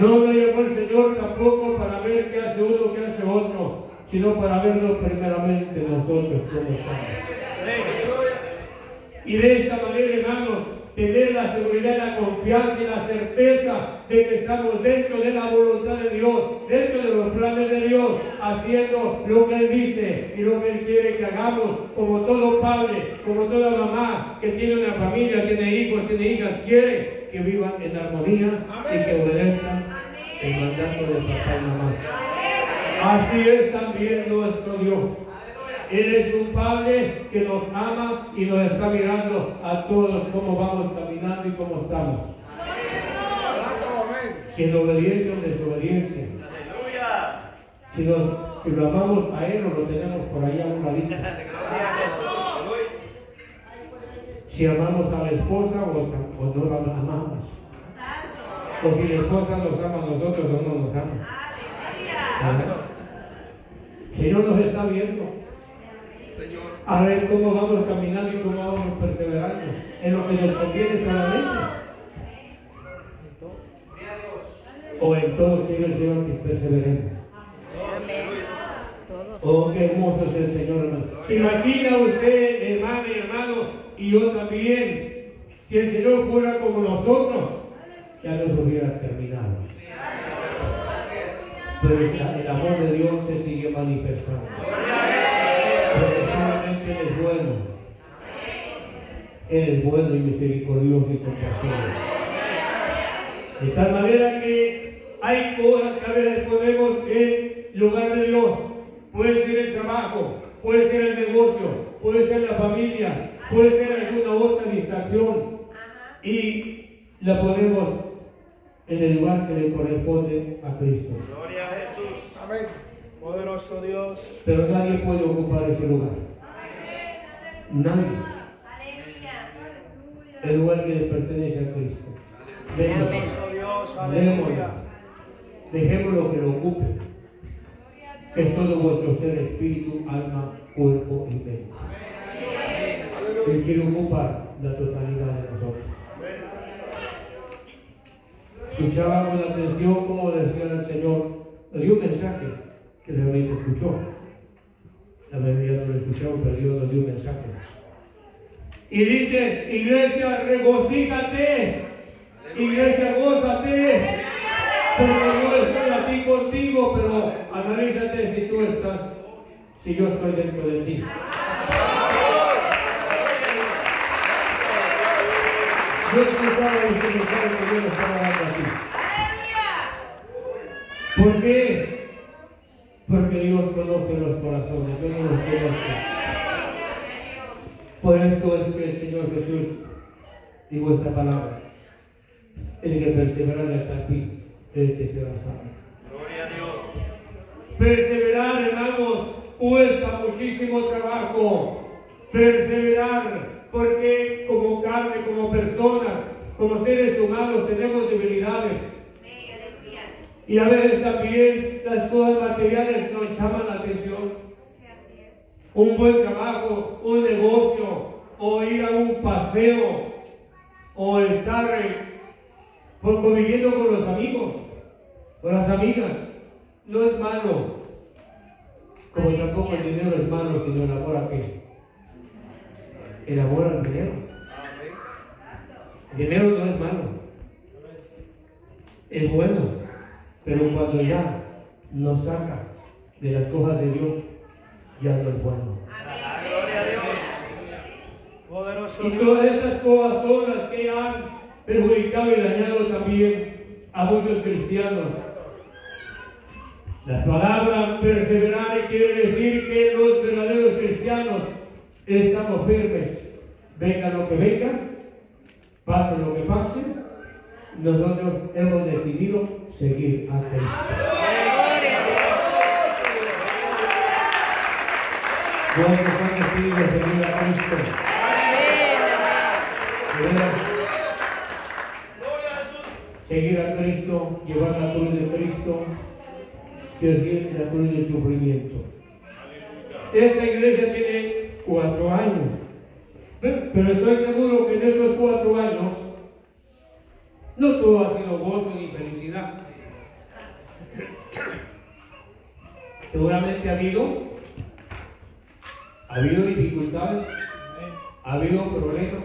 [0.00, 4.34] No nos llamó el Señor tampoco para ver qué hace uno, qué hace otro, sino
[4.40, 7.06] para vernos primeramente nosotros cómo estamos.
[9.24, 10.58] Y de esta manera, hermanos,
[10.96, 15.96] tener la seguridad, la confianza y la certeza de que estamos dentro de la voluntad
[15.96, 20.62] de Dios, dentro de los planes de Dios, haciendo lo que Él dice y lo
[20.62, 25.46] que Él quiere que hagamos, como todo padre, como toda mamá que tiene una familia,
[25.46, 28.48] tiene hijos, tiene hijas, quiere que vivan en armonía
[28.90, 29.84] y que obedezcan
[30.42, 31.94] el mandato de papá y mamá.
[33.02, 35.00] Así es también nuestro Dios.
[35.90, 40.92] Él es un Padre que nos ama y nos está mirando a todos cómo vamos
[40.98, 42.20] caminando y cómo estamos.
[44.50, 46.24] Si en obediencia o desobediencia.
[47.94, 51.14] Si, nos- si lo amamos a Él o lo tenemos por ahí a un ladito.
[54.48, 57.38] Si amamos a la esposa o, o no la amamos.
[58.84, 61.28] O si la esposa nos ama a nosotros o no nos ama.
[64.16, 65.24] Si no nos está viendo
[66.86, 69.72] a ver cómo vamos caminando y cómo vamos perseverando
[70.02, 71.58] en lo que nos conviene solamente.
[75.00, 77.12] O en todo quiere el Señor que perseveremos.
[79.42, 81.04] Oh, qué hermoso es el Señor, hermano.
[81.26, 83.54] ¿Se imagina usted, hermano y hermano,
[83.98, 85.32] y yo también,
[85.68, 87.50] si el Señor fuera como nosotros,
[88.22, 89.66] ya nos hubiera terminado.
[91.82, 94.40] Pero el el amor de Dios se sigue manifestando.
[96.86, 97.52] Solamente Él es bueno.
[99.48, 101.74] Él es bueno y misericordioso y compasivo.
[103.60, 108.58] De tal manera que hay cosas que a veces ponemos en lugar de Dios.
[109.12, 111.68] Puede ser el trabajo, puede ser el negocio,
[112.02, 115.56] puede ser la familia, puede ser alguna otra distracción.
[116.22, 116.84] Y
[117.20, 117.88] la ponemos
[118.88, 121.14] en el lugar que le corresponde a Cristo.
[121.28, 122.32] Gloria a Jesús.
[122.42, 122.66] Amén.
[123.20, 124.20] Poderoso Dios.
[124.44, 126.25] Pero nadie puede ocupar ese lugar.
[127.72, 128.36] Nadie.
[130.42, 132.04] El lugar que le pertenece a Cristo.
[132.76, 133.12] Démoslo.
[135.72, 136.84] Dejémoslo que lo ocupe.
[138.36, 141.66] Es todo vuestro ser, espíritu, alma, cuerpo y mente.
[143.48, 145.84] Él quiere ocupar la totalidad de nosotros.
[148.72, 152.46] Escuchaba con atención como decía el Señor, le dio un mensaje
[153.04, 154.15] que realmente escuchó.
[155.30, 157.38] La mayoría no lo escuchó, pero Dios nos dio un mensaje.
[158.90, 161.84] Y dice, iglesia, regocíjate.
[162.56, 164.20] Iglesia, gózate.
[164.96, 169.00] Porque yo estoy aquí contigo, pero analízate si tú estás,
[169.84, 171.04] si yo estoy dentro de ti.
[176.14, 178.64] Yo escuchaba este mensaje que Dios estaba aquí.
[181.16, 181.95] ¿Por qué?
[183.08, 185.92] Porque Dios conoce los corazones, yo no los conozco.
[188.02, 189.66] Por esto es que el Señor Jesús
[190.70, 191.60] dijo esta palabra.
[192.82, 195.70] El que perseverar hasta el fin, este será salvo.
[196.10, 196.80] Gloria a Dios.
[197.78, 199.26] Perseverar, hermanos,
[199.58, 201.88] cuesta muchísimo trabajo.
[202.32, 206.24] Perseverar, porque como carne, como personas,
[206.58, 208.95] como seres humanos, tenemos debilidades.
[210.48, 214.46] Y a veces también las cosas materiales nos llaman la atención.
[215.74, 220.12] Un buen trabajo, un negocio, o ir a un paseo,
[220.94, 222.20] o estar eh,
[223.02, 224.54] por conviviendo con los amigos,
[225.42, 226.12] con las amigas.
[226.86, 227.76] No es malo.
[229.12, 231.60] Como tampoco el dinero es malo, sino el amor a qué?
[233.26, 234.12] El amor al dinero.
[236.12, 237.16] El dinero no es malo.
[239.10, 239.75] Es bueno.
[240.46, 241.42] Pero cuando ya
[241.92, 242.68] nos saca
[243.20, 244.14] de las cosas de Dios,
[245.02, 245.78] ya no es bueno.
[246.48, 247.02] Gloria a Dios.
[248.48, 251.14] Poderoso Y todas estas cosas son las que han
[251.66, 255.06] perjudicado y dañado también a muchos cristianos.
[257.06, 261.42] La palabra perseverar quiere decir que los verdaderos cristianos
[262.06, 263.18] estamos firmes.
[263.80, 264.70] Venga lo que venga,
[265.84, 266.80] pase lo que pase,
[267.82, 270.94] nosotros hemos decidido seguir a Cristo.
[270.94, 272.20] Gloria a Dios.
[275.76, 277.76] ¿Cuántos han decidido seguir a Cristo?
[283.28, 285.84] Seguir a Cristo, llevar la cruz de Cristo,
[287.00, 288.76] que es la cruz del sufrimiento.
[290.14, 292.60] Esta iglesia tiene cuatro años,
[293.40, 295.92] Pe- pero estoy seguro que en estos cuatro años
[297.58, 299.65] no todo ha sido gozo ni felicidad.
[303.12, 304.22] Seguramente ha habido,
[306.08, 307.26] ha habido dificultades,
[308.24, 309.22] ha habido problemas,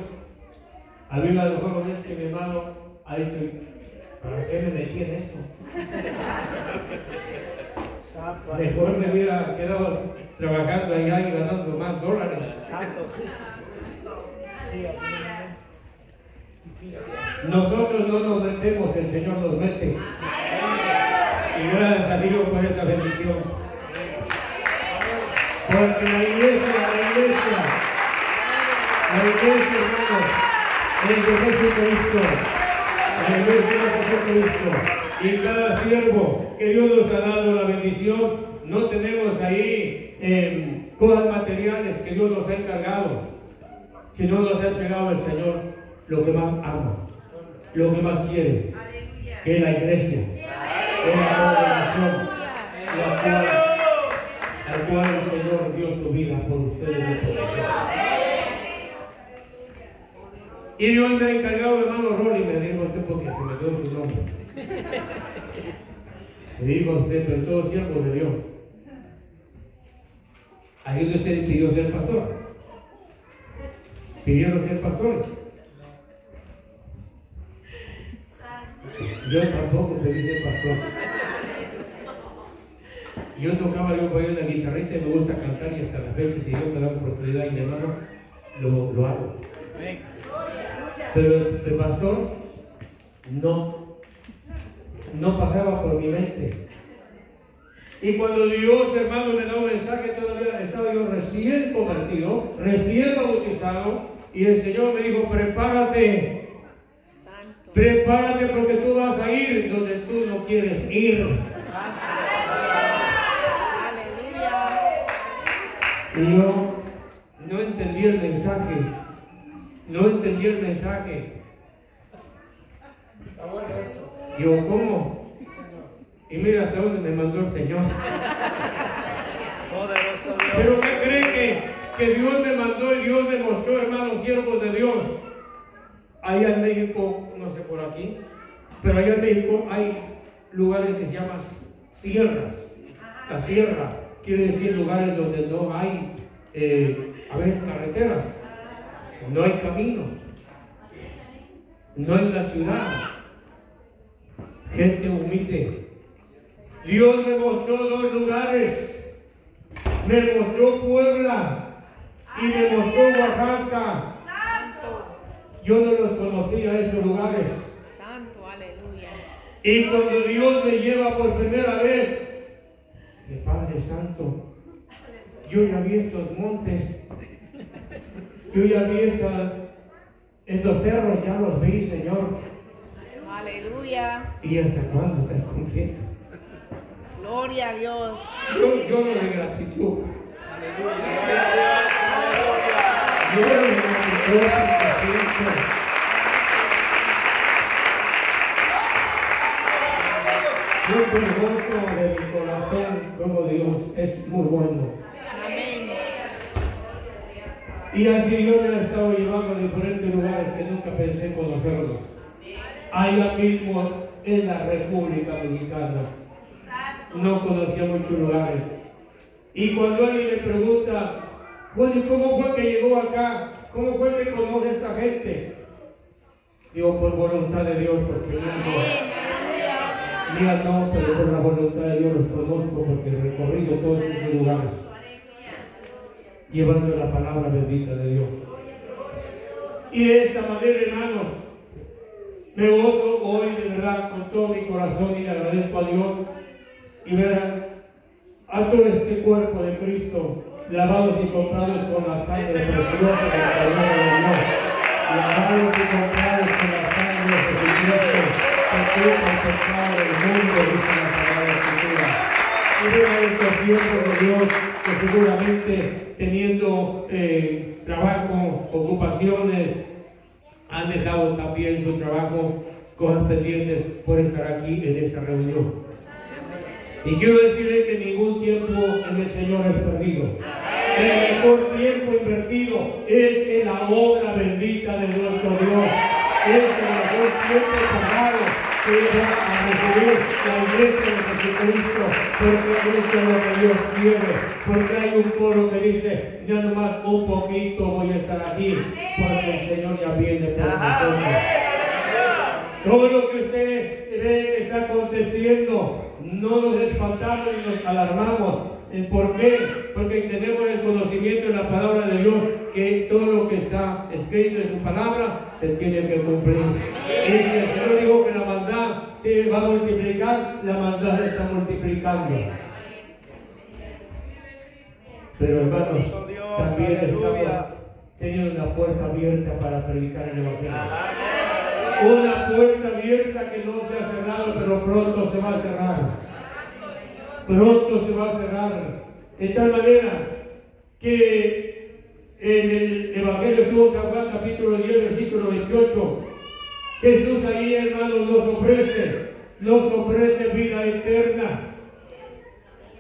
[1.10, 2.64] ha habido a lo mejor que mi hermano
[3.06, 3.58] ha dicho,
[4.24, 5.38] ¿para qué me metí en esto?
[8.58, 12.40] Mejor me hubiera quedado trabajando allá y ganando más dólares.
[17.48, 19.98] Nosotros no nos metemos, el Señor nos mete.
[21.58, 23.61] Y gracias a Dios por esa bendición.
[25.72, 27.60] Porque la iglesia, la iglesia,
[29.08, 30.52] la iglesia, hermanos,
[31.08, 32.20] es de Jesucristo.
[33.22, 34.70] La iglesia de Jesucristo.
[35.24, 38.20] Y cada siervo que Dios nos ha dado la bendición,
[38.66, 43.22] no tenemos ahí eh, cosas materiales que Dios nos ha encargado,
[44.18, 45.62] sino nos ha entregado el Señor
[46.08, 47.08] lo que más ama,
[47.76, 48.74] lo que más quiere,
[49.46, 52.30] que es la iglesia, que es la congregación,
[52.98, 53.61] la
[54.72, 57.66] al el Señor dio su vida por ustedes y por nosotros.
[60.78, 64.18] Y Dios me encargado, hermano Rolly, me dijo usted porque se me dio su nombre.
[66.60, 68.34] Me dijo usted, pero todo siervo de Dios.
[70.86, 72.42] Ahí donde usted pidió ser pastor.
[74.26, 75.26] Pidieron ser pastores.
[79.32, 81.41] Yo tampoco pedí ser pastor.
[83.42, 86.50] Yo tocaba yo ahí una guitarrita y me gusta cantar y hasta la fecha si
[86.52, 87.96] Dios me da la oportunidad y mi hermano,
[88.62, 89.36] lo, lo hago.
[91.16, 92.32] Pero de pastor,
[93.32, 93.98] no,
[95.20, 96.68] no pasaba por mi mente.
[98.04, 104.12] Y cuando Dios, hermano, me da un mensaje, todavía estaba yo recién convertido, recién bautizado,
[104.34, 106.50] y el Señor me dijo, prepárate,
[107.74, 111.22] prepárate porque tú vas a ir donde tú no quieres ir.
[111.22, 112.12] Aleluya.
[116.16, 116.76] Yo
[117.50, 118.76] no entendí el mensaje,
[119.88, 121.42] no entendí el mensaje.
[124.38, 125.32] Digo, ¿cómo?
[126.30, 127.84] Y mira hasta dónde me mandó el Señor.
[130.56, 130.82] Pero.
[130.82, 131.64] ¿qué cree que,
[131.98, 134.98] que Dios me mandó y Dios me mostró, hermanos, siervos de Dios?
[136.22, 138.18] Allá en México, no sé por aquí,
[138.84, 139.98] pero allá en México hay
[140.52, 141.40] lugares que se llaman
[142.02, 142.54] sierras.
[143.30, 146.12] La sierra quiere decir lugares donde no hay,
[146.54, 148.26] eh, a veces, carreteras,
[149.32, 150.08] no hay caminos,
[151.96, 152.88] no en la ciudad,
[154.76, 155.88] gente humilde.
[156.86, 158.92] Dios me mostró dos lugares
[160.08, 161.68] me mostró Puebla
[162.42, 164.16] y me mostró Oaxaca.
[165.64, 167.48] Yo no los conocía esos lugares.
[167.98, 169.10] Santo, aleluya.
[169.64, 172.31] Y cuando Dios me lleva por primera vez,
[173.32, 174.56] de Padre Santo,
[175.50, 176.82] yo ya vi estos montes,
[178.54, 179.54] yo ya vi esta-
[180.46, 182.40] estos cerros, ya los vi, Señor.
[183.32, 184.36] Aleluya.
[184.44, 185.94] ¿Y hasta cuándo estás confiando?
[187.22, 188.20] Gloria a Dios.
[188.60, 190.00] Yo, yo no de gratitud.
[190.54, 191.88] Aleluya.
[193.36, 195.62] Yo no de gratitud.
[200.90, 200.98] Yo
[201.40, 204.94] gozo de mi corazón como Dios es muy bueno.
[205.46, 205.90] Amén.
[207.94, 211.98] Y así Dios me ha estado llevando a diferentes lugares que nunca pensé conocerlos.
[212.92, 213.92] Allá mismo
[214.24, 216.02] en la República Dominicana.
[217.16, 218.62] No conocía muchos lugares.
[219.54, 221.16] Y cuando alguien le pregunta,
[221.76, 223.68] bueno, ¿y cómo fue que llegó acá?
[223.74, 225.56] ¿Cómo fue que conoce a esta gente?
[226.74, 229.21] Digo, por voluntad de Dios, porque no,
[230.40, 234.34] mía no, pero por la voluntad de Dios los conozco porque he recorrido todos esos
[234.34, 234.72] lugares
[236.52, 238.28] llevando la palabra bendita de Dios.
[239.92, 241.28] Y de esta manera, hermanos,
[242.56, 246.12] me gozo hoy de verdad con todo mi corazón y le agradezco a Dios
[247.06, 247.34] y ver
[248.48, 253.52] a, todo este cuerpo de Cristo lavados y comprados con la sangre preciosa de la
[253.52, 254.38] palabra de Dios.
[255.16, 257.12] lavados y comprados con la sangre
[258.16, 258.21] de
[258.94, 262.08] Que culpa el mundo, dice la Sagrada Escritura.
[262.82, 264.44] Y veo estos tiempos de Dios
[264.84, 265.74] que seguramente
[266.18, 269.70] teniendo eh, trabajo, ocupaciones,
[270.70, 272.66] han dejado también su trabajo,
[272.98, 275.74] cosas pendientes por estar aquí en esta reunión.
[277.06, 278.74] Y quiero decirle que ningún tiempo
[279.10, 280.26] en el Señor es perdido.
[280.98, 286.21] El mejor tiempo invertido es en la obra bendita de nuestro Dios.
[286.42, 288.42] Es el mejor tiempo pagado
[288.84, 290.18] que va a recibir
[290.48, 292.04] la iglesia de Jesucristo,
[292.40, 294.32] porque eso es lo que Dios quiere,
[294.66, 298.76] porque hay un coro que dice, ya nomás un poquito voy a estar aquí,
[299.18, 301.20] porque el Señor ya viene por nosotros.
[302.86, 308.81] Todo lo que usted ve está aconteciendo, no nos espantamos ni nos alarmamos.
[308.94, 309.58] ¿Eh, ¿Por qué?
[309.96, 312.36] Porque tenemos el conocimiento de la palabra de Dios,
[312.74, 316.58] que todo lo que está escrito en su palabra se tiene que cumplir.
[316.58, 321.26] Y si el Señor dijo que la maldad se va a multiplicar, la maldad se
[321.28, 322.36] está multiplicando.
[325.40, 326.14] Pero hermanos,
[326.58, 327.38] también estamos
[328.20, 330.72] teniendo una puerta abierta para predicar el Evangelio.
[332.04, 336.31] Una puerta abierta que no se ha cerrado, pero pronto se va a cerrar.
[337.52, 339.04] Pronto se va a cerrar.
[339.38, 340.48] De tal manera
[341.02, 342.00] que
[342.40, 346.20] en el Evangelio de San Juan, capítulo 10, versículo 28,
[347.02, 351.76] Jesús ahí, hermanos, nos ofrece, nos ofrece vida eterna.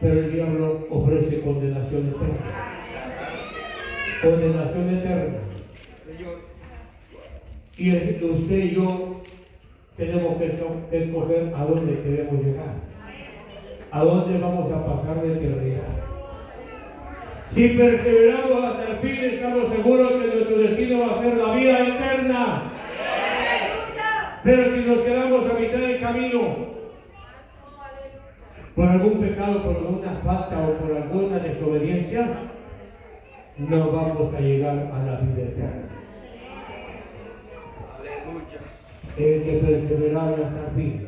[0.02, 2.82] Pero el diablo ofrece condenación eterna.
[4.22, 5.38] Condenación eterna.
[7.78, 9.22] Y usted y yo
[9.96, 10.48] tenemos que
[10.92, 12.91] escoger a dónde queremos llegar.
[13.92, 15.84] A dónde vamos a pasar de eternidad.
[17.50, 21.88] Si perseveramos hasta el fin, estamos seguros que nuestro destino va a ser la vida
[21.88, 22.72] eterna.
[24.44, 26.56] Pero si nos quedamos a mitad del camino,
[28.76, 32.30] por algún pecado, por alguna falta o por alguna desobediencia,
[33.58, 35.90] no vamos a llegar a la vida eterna.
[39.18, 41.08] El que perseverar hasta el fin,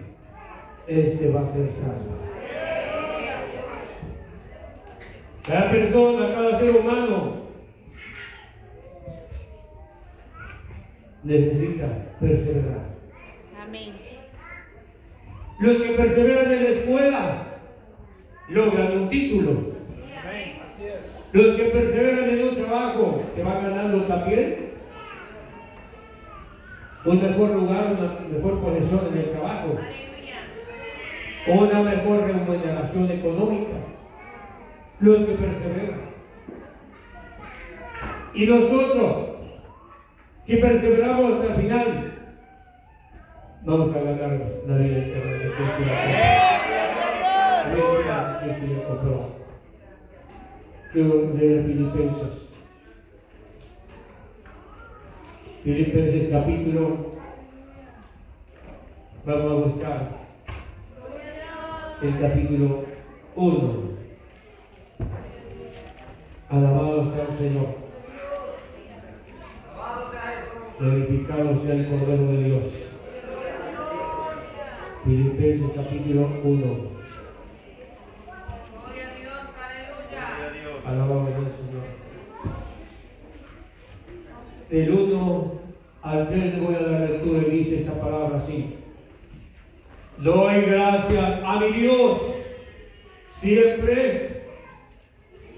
[0.86, 2.23] este va a ser salvo.
[5.46, 7.34] Cada persona, cada ser humano
[11.24, 11.88] necesita
[12.20, 12.94] perseverar.
[13.62, 13.94] Amén.
[15.60, 17.44] Los que perseveran en la escuela
[18.50, 19.52] logran un título.
[20.24, 20.62] Amén.
[20.66, 21.34] Así es.
[21.34, 24.74] Los que perseveran en un trabajo se van ganando también
[27.06, 29.78] un mejor lugar, una mejor posición en el trabajo,
[31.48, 33.93] una mejor remuneración económica.
[35.00, 36.02] Los que perseveran.
[38.34, 39.28] Y nosotros,
[40.48, 42.14] si perseveramos hasta el final,
[43.64, 45.34] vamos a ganar la vida eterna
[51.66, 52.50] Filipenses.
[55.64, 57.14] Filipenses capítulo.
[59.26, 60.10] Vamos a buscar
[62.02, 62.84] el capítulo
[63.36, 63.93] 1.
[66.54, 67.68] Alabado sea el Señor.
[70.80, 72.64] Glorificado sea el Cordero de Dios.
[75.04, 76.64] Filipenses capítulo 1.
[80.86, 81.86] Alabado sea el Señor.
[84.70, 85.52] Del 1
[86.04, 88.76] al 3 le voy a dar lectura y dice esta palabra así.
[90.20, 92.22] Doy gracias a mi Dios
[93.42, 94.33] siempre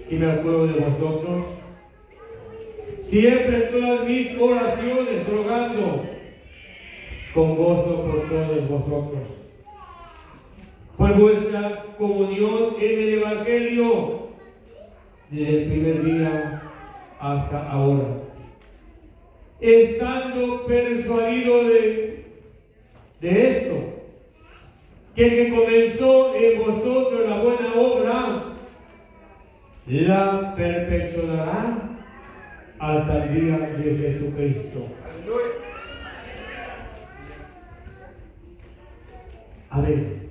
[0.08, 1.44] y me acuerdo de vosotros.
[3.08, 6.04] Siempre en todas mis oraciones rogando
[7.34, 9.22] con gozo por todos vosotros.
[10.96, 14.26] Por vuestra comunión en el Evangelio
[15.30, 16.62] desde el primer día
[17.20, 18.22] hasta ahora.
[19.60, 22.24] Estando persuadido de,
[23.20, 23.74] de esto,
[25.14, 28.55] que el que comenzó en vosotros la buena obra,
[29.86, 31.96] la perfeccionará
[32.78, 34.88] hasta el día de Jesucristo.
[39.70, 40.28] Amén.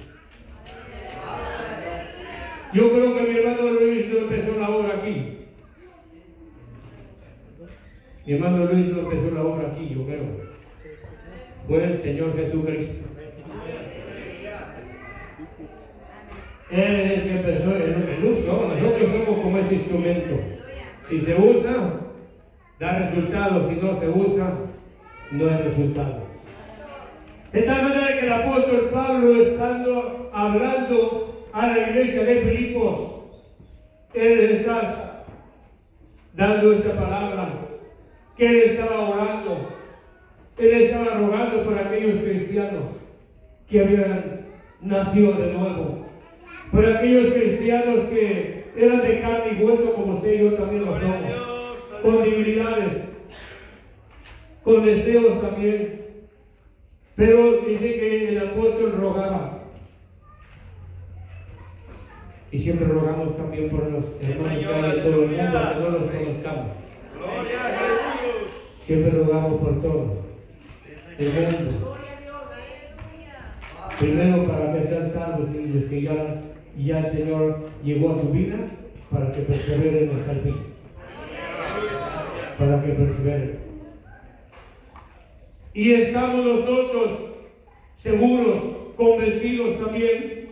[2.74, 5.38] Yo creo que mi hermano Luis no empezó la obra aquí.
[8.26, 10.56] Mi hermano Luis no empezó la obra aquí, yo creo.
[11.68, 13.06] Fue el Señor Jesucristo.
[16.72, 20.36] Él es el que empezó el, Nosotros somos como este instrumento.
[21.10, 22.02] Si se usa,
[22.80, 23.70] da resultados.
[23.70, 24.54] Si no se usa,
[25.32, 26.26] no hay resultado.
[27.52, 33.12] De tal manera que el apóstol Pablo, estando hablando a la iglesia de Filipos,
[34.14, 35.24] él está
[36.34, 37.50] dando esta palabra,
[38.36, 39.70] que él estaba orando,
[40.58, 42.84] él estaba rogando por aquellos cristianos
[43.70, 44.48] que habían
[44.82, 46.05] nacido de nuevo,
[46.76, 51.00] por aquellos cristianos que eran de carne y hueso como usted y yo también lo
[51.00, 52.94] somos, con debilidades,
[54.62, 56.02] con deseos también.
[57.16, 59.60] Pero dice que el apóstol rogaba.
[62.52, 65.90] Y siempre rogamos también por los hermanos que hay en todo el mundo, que no
[65.90, 66.72] los conozcamos.
[67.16, 68.52] Gloria a Jesús.
[68.86, 70.12] Siempre rogamos por todos.
[71.18, 71.98] El mundo.
[74.00, 76.42] Primero para que sean salvos y los que ya,
[76.84, 78.58] ya el Señor llegó a su vida,
[79.10, 80.56] para que perseveren hasta el fin.
[82.58, 83.60] Para que perseveren.
[85.74, 87.20] Y estamos nosotros
[88.00, 88.64] seguros,
[88.98, 90.50] convencidos también,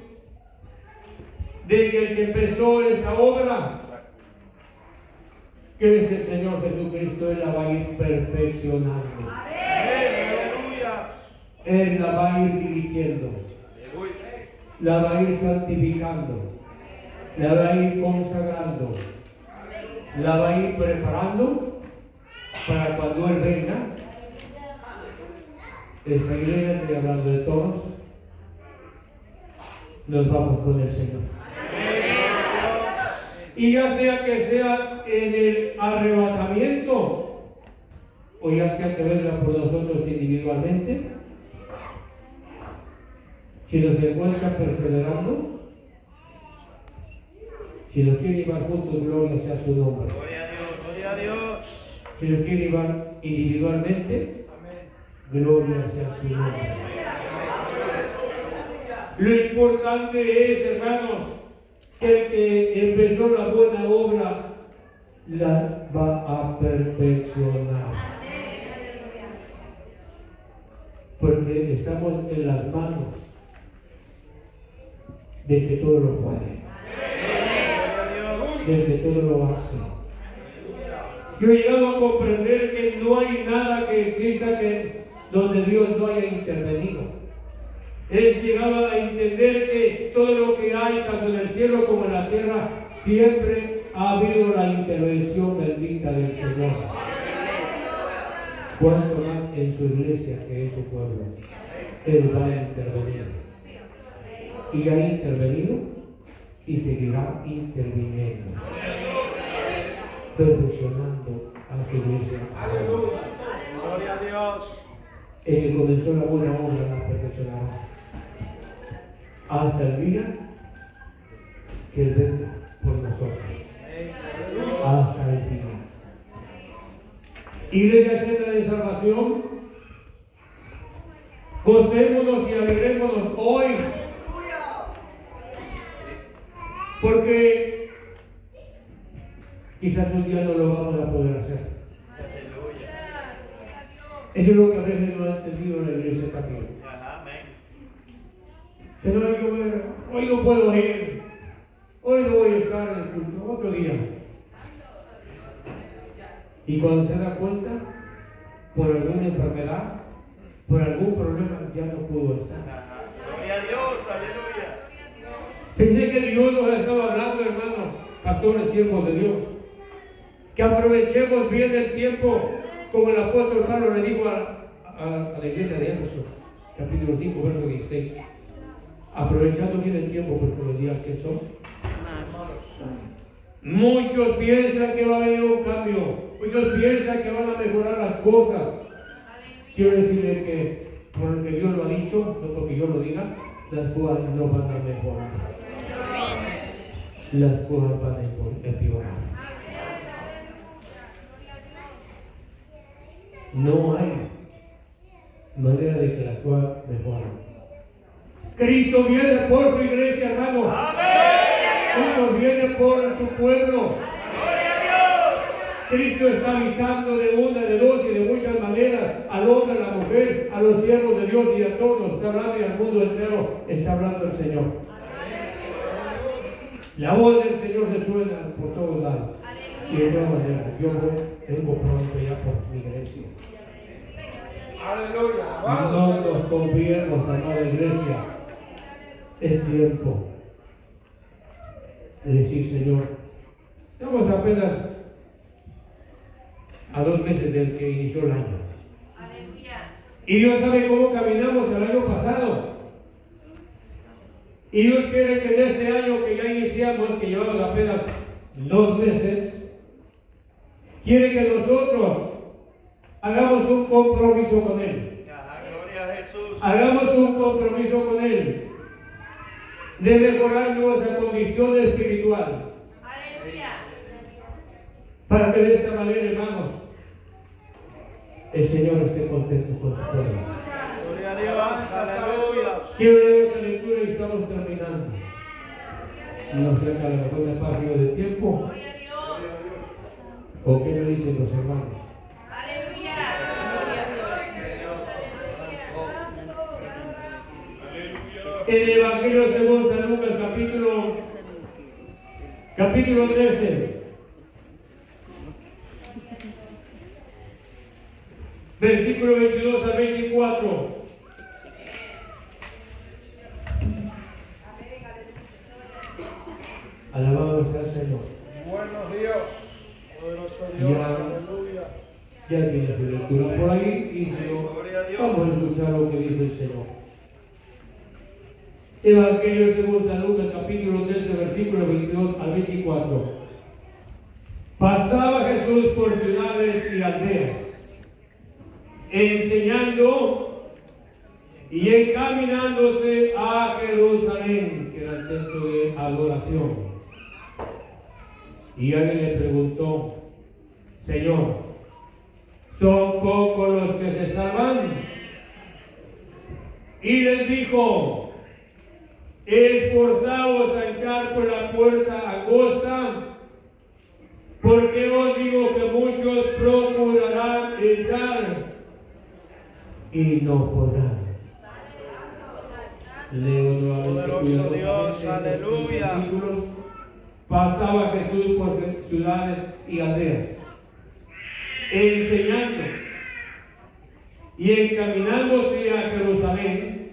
[1.68, 3.82] de que el que empezó esa obra,
[5.80, 9.04] que es el Señor Jesucristo, Él la va a ir perfeccionando.
[11.66, 13.30] Él la va a ir dirigiendo,
[14.84, 16.60] la va a ir santificando,
[17.38, 18.96] la va a ir consagrando,
[20.22, 21.82] la va a ir preparando
[22.68, 23.76] para cuando Él venga.
[26.06, 27.76] Esta iglesia, estoy hablando de todos,
[30.08, 31.22] nos vamos con el Señor.
[33.56, 37.54] Y ya sea que sea en el arrebatamiento,
[38.42, 41.13] o ya sea que venga por nosotros individualmente,
[43.70, 45.60] si nos encuentra perseverando,
[47.94, 50.14] si nos quiere llevar juntos, gloria sea su nombre.
[50.14, 50.70] Gloria a Dios.
[50.84, 51.90] Gloria a Dios.
[52.20, 54.46] Si nos quiere llevar individualmente,
[55.32, 56.74] gloria sea su nombre.
[59.20, 61.28] Lo importante es, hermanos,
[62.00, 64.54] que el que empezó la buena obra
[65.28, 67.94] la va a perfeccionar.
[71.20, 73.24] Porque estamos en las manos
[75.48, 76.64] del que todo lo puede,
[78.68, 79.78] del que todo lo hace.
[81.40, 86.08] Yo he llegado a comprender que no hay nada que exista que donde Dios no
[86.08, 87.02] haya intervenido.
[88.10, 92.14] He llegado a entender que todo lo que hay, tanto en el cielo como en
[92.14, 92.70] la tierra,
[93.04, 96.72] siempre ha habido la intervención bendita del Señor.
[98.80, 101.26] Cuanto más en su iglesia, que es su pueblo,
[102.06, 103.43] Él va a intervenir.
[104.74, 105.94] Y ha intervenido
[106.66, 108.60] y seguirá interviniendo,
[110.38, 112.40] perfeccionando a su iglesia.
[113.76, 114.82] Gloria a Dios.
[115.46, 117.88] El que comenzó la buena obra la perfeccionará.
[119.50, 120.36] Hasta el día
[121.94, 123.40] que Él venga por nosotros.
[124.86, 125.74] Hasta el final.
[127.72, 129.44] Iglesia llena de salvación,
[131.66, 134.03] gocémonos y alegrémonos hoy.
[137.04, 137.90] Porque
[139.82, 141.60] quizás un día no lo vamos a poder hacer.
[144.34, 146.68] Eso es lo que a veces no ha entendido la iglesia también.
[149.04, 149.84] Ver,
[150.14, 151.22] hoy no puedo ir,
[152.04, 153.94] hoy no voy a estar en el culto, otro día.
[156.66, 157.70] Y cuando se da cuenta,
[158.78, 160.02] por alguna enfermedad,
[160.70, 162.62] por algún problema, ya no pudo estar.
[163.28, 164.08] Gloria a Dios.
[164.10, 164.83] Aleluya.
[165.78, 167.88] Pensé que Dios nos estaba hablando, hermanos,
[168.24, 169.34] pastores, siervos de Dios,
[170.56, 172.52] que aprovechemos bien el tiempo,
[172.92, 176.26] como el apóstol Pablo le dijo a, a- a la iglesia de Éfeso,
[176.78, 178.14] capítulo 5, verso 16.
[179.16, 181.40] Aprovechando bien el tiempo, porque los días que son,
[183.64, 185.98] muchos piensan que va a haber un cambio,
[186.40, 188.62] muchos piensan que van a mejorar las cosas.
[189.76, 190.88] Quiero decirle que
[191.20, 193.36] por lo que Dios lo ha dicho, no porque yo lo diga,
[193.74, 195.30] las cosas no van a mejorar.
[197.32, 199.12] Las cosas van a empeorar.
[203.54, 204.12] No hay
[205.58, 207.44] manera de que las cosas mejoren.
[208.58, 210.72] Cristo viene por su iglesia, hermano.
[211.96, 213.96] Cristo viene por su pueblo.
[215.90, 219.94] Cristo está avisando de una, de dos y de muchas maneras al hombre, a la
[219.98, 222.14] mujer, a los siervos de Dios y a todos.
[222.14, 224.64] Está hablando y al mundo entero está hablando el Señor.
[226.98, 229.30] La voz del Señor resuena por todos lados.
[229.92, 230.90] Y de todas maneras, yo
[231.48, 233.24] vengo pronto ya por mi iglesia.
[234.84, 235.92] Aleluya.
[235.92, 238.18] No nos confiemos, amada iglesia.
[239.42, 240.30] Es tiempo
[242.24, 243.04] de decir, Señor,
[244.00, 244.93] estamos apenas
[246.94, 248.64] a dos meses del que inició el año.
[250.26, 252.74] Y Dios sabe cómo caminamos el año pasado.
[254.72, 258.02] Y Dios quiere que en este año que ya iniciamos, que llevamos apenas
[258.56, 259.54] dos meses,
[261.04, 262.18] quiere que nosotros
[263.22, 265.26] hagamos un compromiso con Él.
[265.26, 266.58] Gloria a Jesús.
[266.62, 268.68] Hagamos un compromiso con Él
[270.00, 272.70] de mejorar nuestra condición espiritual.
[275.28, 276.83] Para que de esta manera, hermanos,
[278.54, 280.40] el Señor esté contento con su pueblo.
[281.08, 281.92] Gloria a Dios.
[281.92, 282.82] Aleluya.
[282.98, 285.08] Quiero leer otra lectura y estamos terminando.
[286.54, 288.72] Nos de la mejor espacio de tiempo.
[290.66, 291.88] ¿O qué me dicen los hermanos?
[298.68, 301.18] El Evangelio según San Lucas, capítulo,
[302.78, 304.03] capítulo 13.
[308.84, 310.96] Versículo 22 al 24.
[317.14, 318.20] Alabado sea el Señor.
[318.70, 319.38] Buenos Dios.
[320.20, 320.92] Poderoso Dios.
[320.92, 321.06] Ya.
[321.16, 321.84] Aleluya.
[322.50, 326.44] Ya tiene su lectura por ahí y si no, vamos a escuchar lo que dice
[326.44, 326.86] el Señor.
[329.02, 333.32] Evangelio según San Lucas, capítulo 13, versículo 22 al 24.
[334.78, 337.64] Pasaba Jesús por ciudades y aldeas,
[339.14, 340.72] enseñando
[341.70, 346.94] y encaminándose a Jerusalén, que era el centro de adoración.
[348.76, 350.16] Y alguien le preguntó,
[351.06, 351.58] Señor,
[352.80, 354.94] ¿son pocos los que se salvan?
[357.04, 358.34] Y les dijo,
[359.46, 363.24] esforzaos a entrar por la puerta angosta,
[364.62, 368.64] porque os digo que muchos procurarán entrar
[370.14, 371.24] y no podrán.
[373.32, 376.20] Leo nuevamente Dios, aleluya.
[377.48, 379.58] Pasaba Jesús por ciudades
[379.88, 380.48] y aldeas,
[381.92, 382.84] enseñando
[384.58, 387.12] y encaminándose a Jerusalén,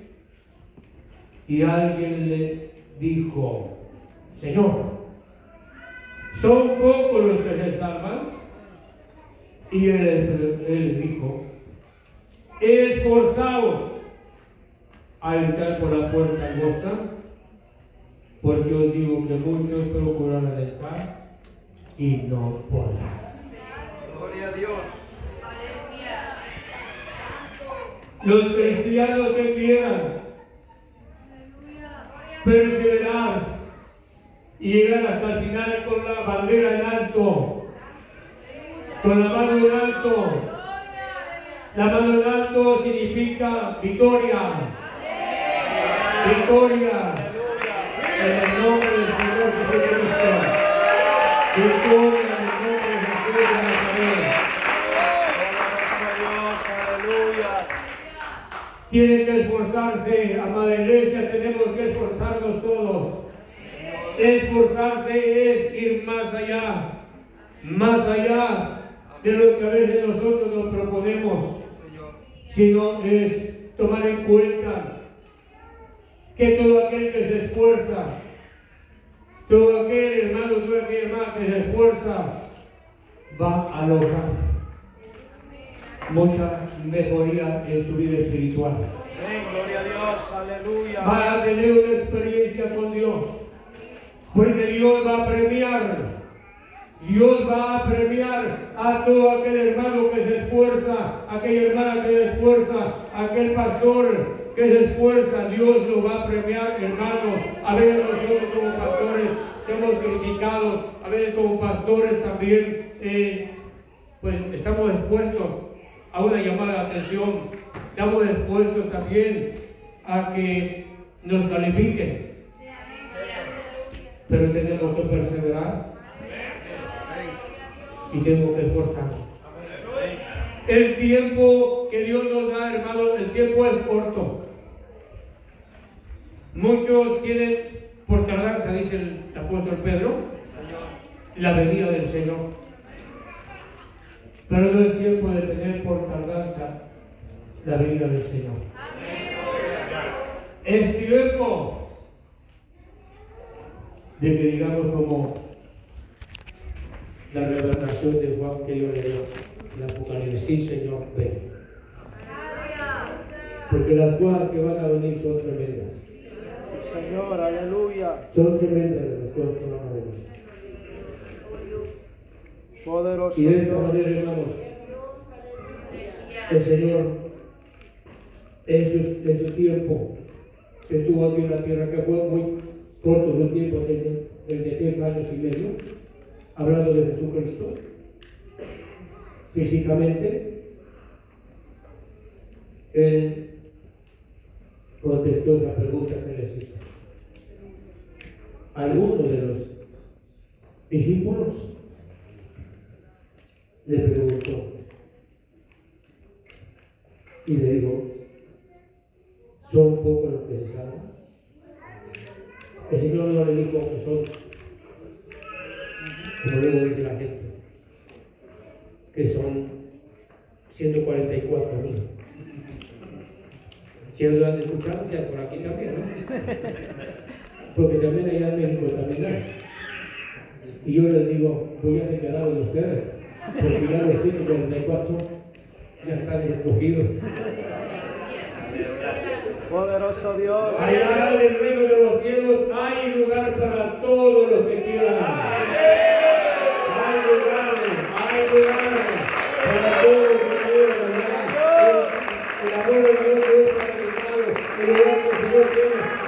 [1.48, 2.70] y alguien le
[3.00, 3.78] dijo,
[4.40, 4.84] Señor,
[6.40, 8.20] ¿son pocos los que se salvan?
[9.72, 11.49] Y él, él dijo,
[12.60, 13.92] esforzaos
[15.20, 16.92] a entrar por la puerta angosta,
[18.42, 21.38] porque os digo que muchos procurarán entrar
[21.98, 23.20] y no podrán.
[24.16, 24.80] Gloria a Dios.
[28.22, 30.20] Los cristianos que quieran
[32.44, 33.60] perseverar
[34.58, 37.66] y llegar hasta el final con la bandera en alto,
[39.02, 40.49] con la mano en alto.
[41.76, 44.54] La mano en alto significa victoria.
[46.26, 47.14] Victoria.
[48.18, 50.30] En el nombre del Señor Jesucristo.
[51.56, 54.30] Victoria en el nombre de Jesús de Nazaret.
[56.88, 57.52] Aleluya.
[58.90, 63.18] Tiene que esforzarse, amada iglesia, tenemos que esforzarnos todos.
[64.18, 66.64] Esforzarse es ir más allá,
[67.62, 68.79] más allá
[69.22, 71.56] de lo que a veces nosotros nos proponemos,
[72.54, 74.96] sino es tomar en cuenta
[76.36, 78.06] que todo aquel que se esfuerza,
[79.48, 82.42] todo aquel hermano, toda aquella hermana que se esfuerza,
[83.40, 84.50] va a lograr
[86.10, 88.72] mucha mejoría en su vida espiritual.
[88.72, 89.42] Amén.
[89.52, 90.32] Gloria a Dios.
[90.32, 91.00] Aleluya.
[91.00, 93.26] Va a tener una experiencia con Dios.
[94.34, 96.19] Porque Dios va a premiar.
[97.08, 102.24] Dios va a premiar a todo aquel hermano que se esfuerza, aquella hermana que se
[102.24, 105.48] esfuerza, aquel pastor que se esfuerza.
[105.48, 107.36] Dios lo va a premiar, hermano.
[107.64, 109.30] A veces nosotros como pastores
[109.66, 113.50] somos criticados, a veces como pastores también, eh,
[114.20, 115.46] pues estamos expuestos
[116.12, 117.30] a una llamada de atención,
[117.90, 119.54] estamos expuestos también
[120.06, 120.84] a que
[121.24, 122.30] nos califiquen.
[124.28, 125.89] Pero tenemos que perseverar
[128.12, 129.20] y tenemos que esforzarnos.
[130.68, 134.46] El tiempo que Dios nos da, hermanos, el tiempo es corto.
[136.54, 137.56] Muchos tienen
[138.06, 140.14] por tardanza, dice el apóstol Pedro,
[141.36, 142.60] la venida del Señor.
[144.48, 146.82] Pero no es tiempo de tener por tardanza
[147.64, 148.56] la venida del Señor.
[150.64, 151.88] Es tiempo
[154.20, 155.39] de que digamos como
[157.34, 159.22] la revelación de Juan que yo le dio,
[159.76, 161.50] el Apocalipsis, Señor, ven.
[163.70, 165.90] Porque las cosas que van a venir son tremendas.
[166.92, 168.28] Señor, aleluya.
[168.34, 170.20] Son tremendas las cosas que van a venir.
[172.84, 174.46] Poderoso Y de esta manera, hermanos,
[176.50, 177.06] el Señor,
[178.66, 180.16] en su, en su tiempo
[180.88, 182.42] que estuvo aquí en la tierra, que fue muy
[183.02, 183.78] corto su tiempo,
[184.48, 185.99] 33 años y medio,
[186.60, 187.74] hablando de Jesucristo,
[189.54, 190.62] físicamente,
[192.92, 193.50] Él
[195.00, 196.74] contestó esa pregunta que les hizo.
[198.74, 199.58] Algunos de los
[200.90, 201.48] discípulos
[203.86, 204.72] le preguntó
[207.46, 208.04] y le dijo,
[209.72, 211.10] ¿son pocos los que se salvan?
[212.90, 214.49] El Señor no le dijo que son,
[216.42, 217.40] como luego dice la gente,
[219.14, 219.68] que son
[220.74, 222.02] 144 mil.
[224.14, 226.02] Si lo han escuchado, sea por aquí también, ¿no?
[227.76, 229.44] Porque también allá en México también hay.
[230.84, 233.04] Y yo les digo, voy a señalar de ustedes,
[233.54, 235.18] porque ya los 144
[236.06, 237.06] ya están escogidos.
[239.70, 240.74] Poderoso Dios.
[240.78, 246.09] Allá en el reino de los cielos hay lugar para todos los que quieran.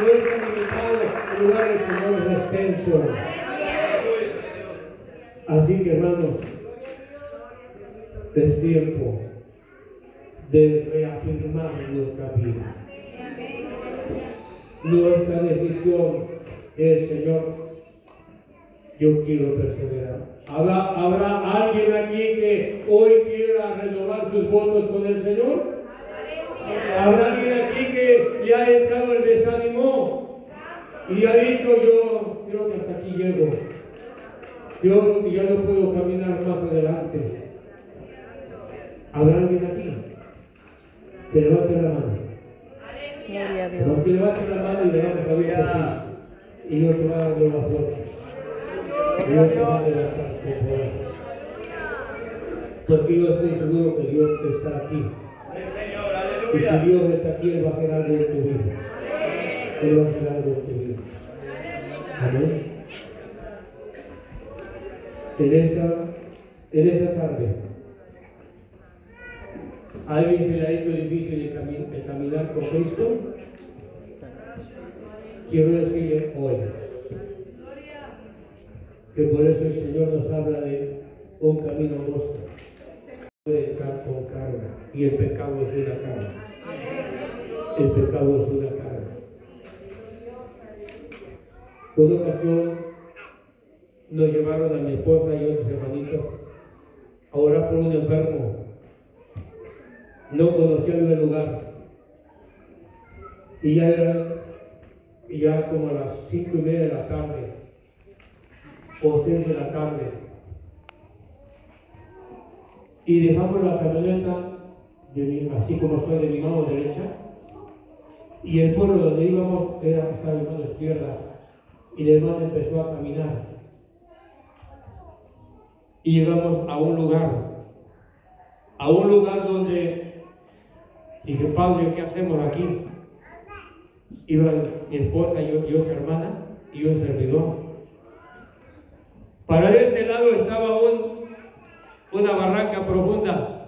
[0.05, 0.99] Tiene no está limitado.
[1.39, 3.05] El lugar del Señor es extenso.
[5.49, 6.37] Así que hermanos,
[8.35, 9.21] es tiempo
[10.51, 12.77] de reafirmar nuestra vida.
[14.85, 16.27] Nuestra decisión
[16.77, 17.73] es, Señor,
[18.99, 20.33] yo quiero perseverar.
[20.47, 25.72] ¿Habrá, ¿Habrá alguien aquí que hoy quiera renovar sus votos con el Señor?
[26.99, 30.47] ¿Habrá alguien aquí que ya ha echado el desánimo
[31.09, 33.55] y ha dicho yo creo que hasta aquí llego?
[34.83, 37.19] Yo ya no puedo caminar más adelante.
[39.13, 39.97] ¿Habrá alguien aquí?
[41.33, 42.19] Que levante la mano.
[43.29, 43.85] Gloria a Dios.
[43.89, 46.75] Porque levante la mano y le vamos a Dios a ti.
[46.75, 47.99] Y Dios te va a dar nuevas fuerzas.
[49.29, 50.33] Dios te va a levantar.
[52.89, 55.03] Porque yo estoy seguro que Dios está aquí.
[56.55, 58.77] Y si Dios está aquí, Él va a hacer algo en tu vida.
[59.83, 60.97] Él va a hacer algo en tu vida.
[62.21, 62.63] Amén.
[65.39, 66.05] En esta,
[66.73, 67.47] en esta tarde,
[70.07, 73.19] ¿a alguien se le ha hecho difícil el, cami- el caminar con Cristo?
[75.51, 76.57] Quiero decirle hoy
[79.17, 81.01] que por eso el Señor nos habla de
[81.41, 82.37] un camino angosto.
[83.45, 86.33] Puede entrar con carga y el pecado es una carga.
[87.77, 89.17] El pecado es una carga.
[91.97, 92.79] Una ocasión
[94.11, 96.25] nos llevaron a mi esposa y otros hermanitos
[97.33, 98.65] a orar por un enfermo.
[100.31, 101.73] No conocía yo el lugar.
[103.61, 104.37] Y ya era
[105.29, 107.55] ya como a las cinco y media de la tarde
[109.03, 110.22] o seis de la tarde.
[113.05, 113.79] Y dejamos la
[115.25, 117.03] mi- así como estoy de mi mano derecha.
[118.45, 121.19] Y el pueblo donde íbamos era estaba en mano izquierda.
[121.97, 123.53] Y el empezó a caminar.
[126.05, 127.67] Y llegamos a un lugar,
[128.79, 130.35] a un lugar donde
[131.25, 132.81] dije, Padre, ¿qué hacemos aquí?
[134.27, 134.53] Iba
[134.91, 137.63] mi esposa y yo, y hermana y un servidor.
[139.47, 141.12] Para este lado estaba un,
[142.13, 143.67] una barranca profunda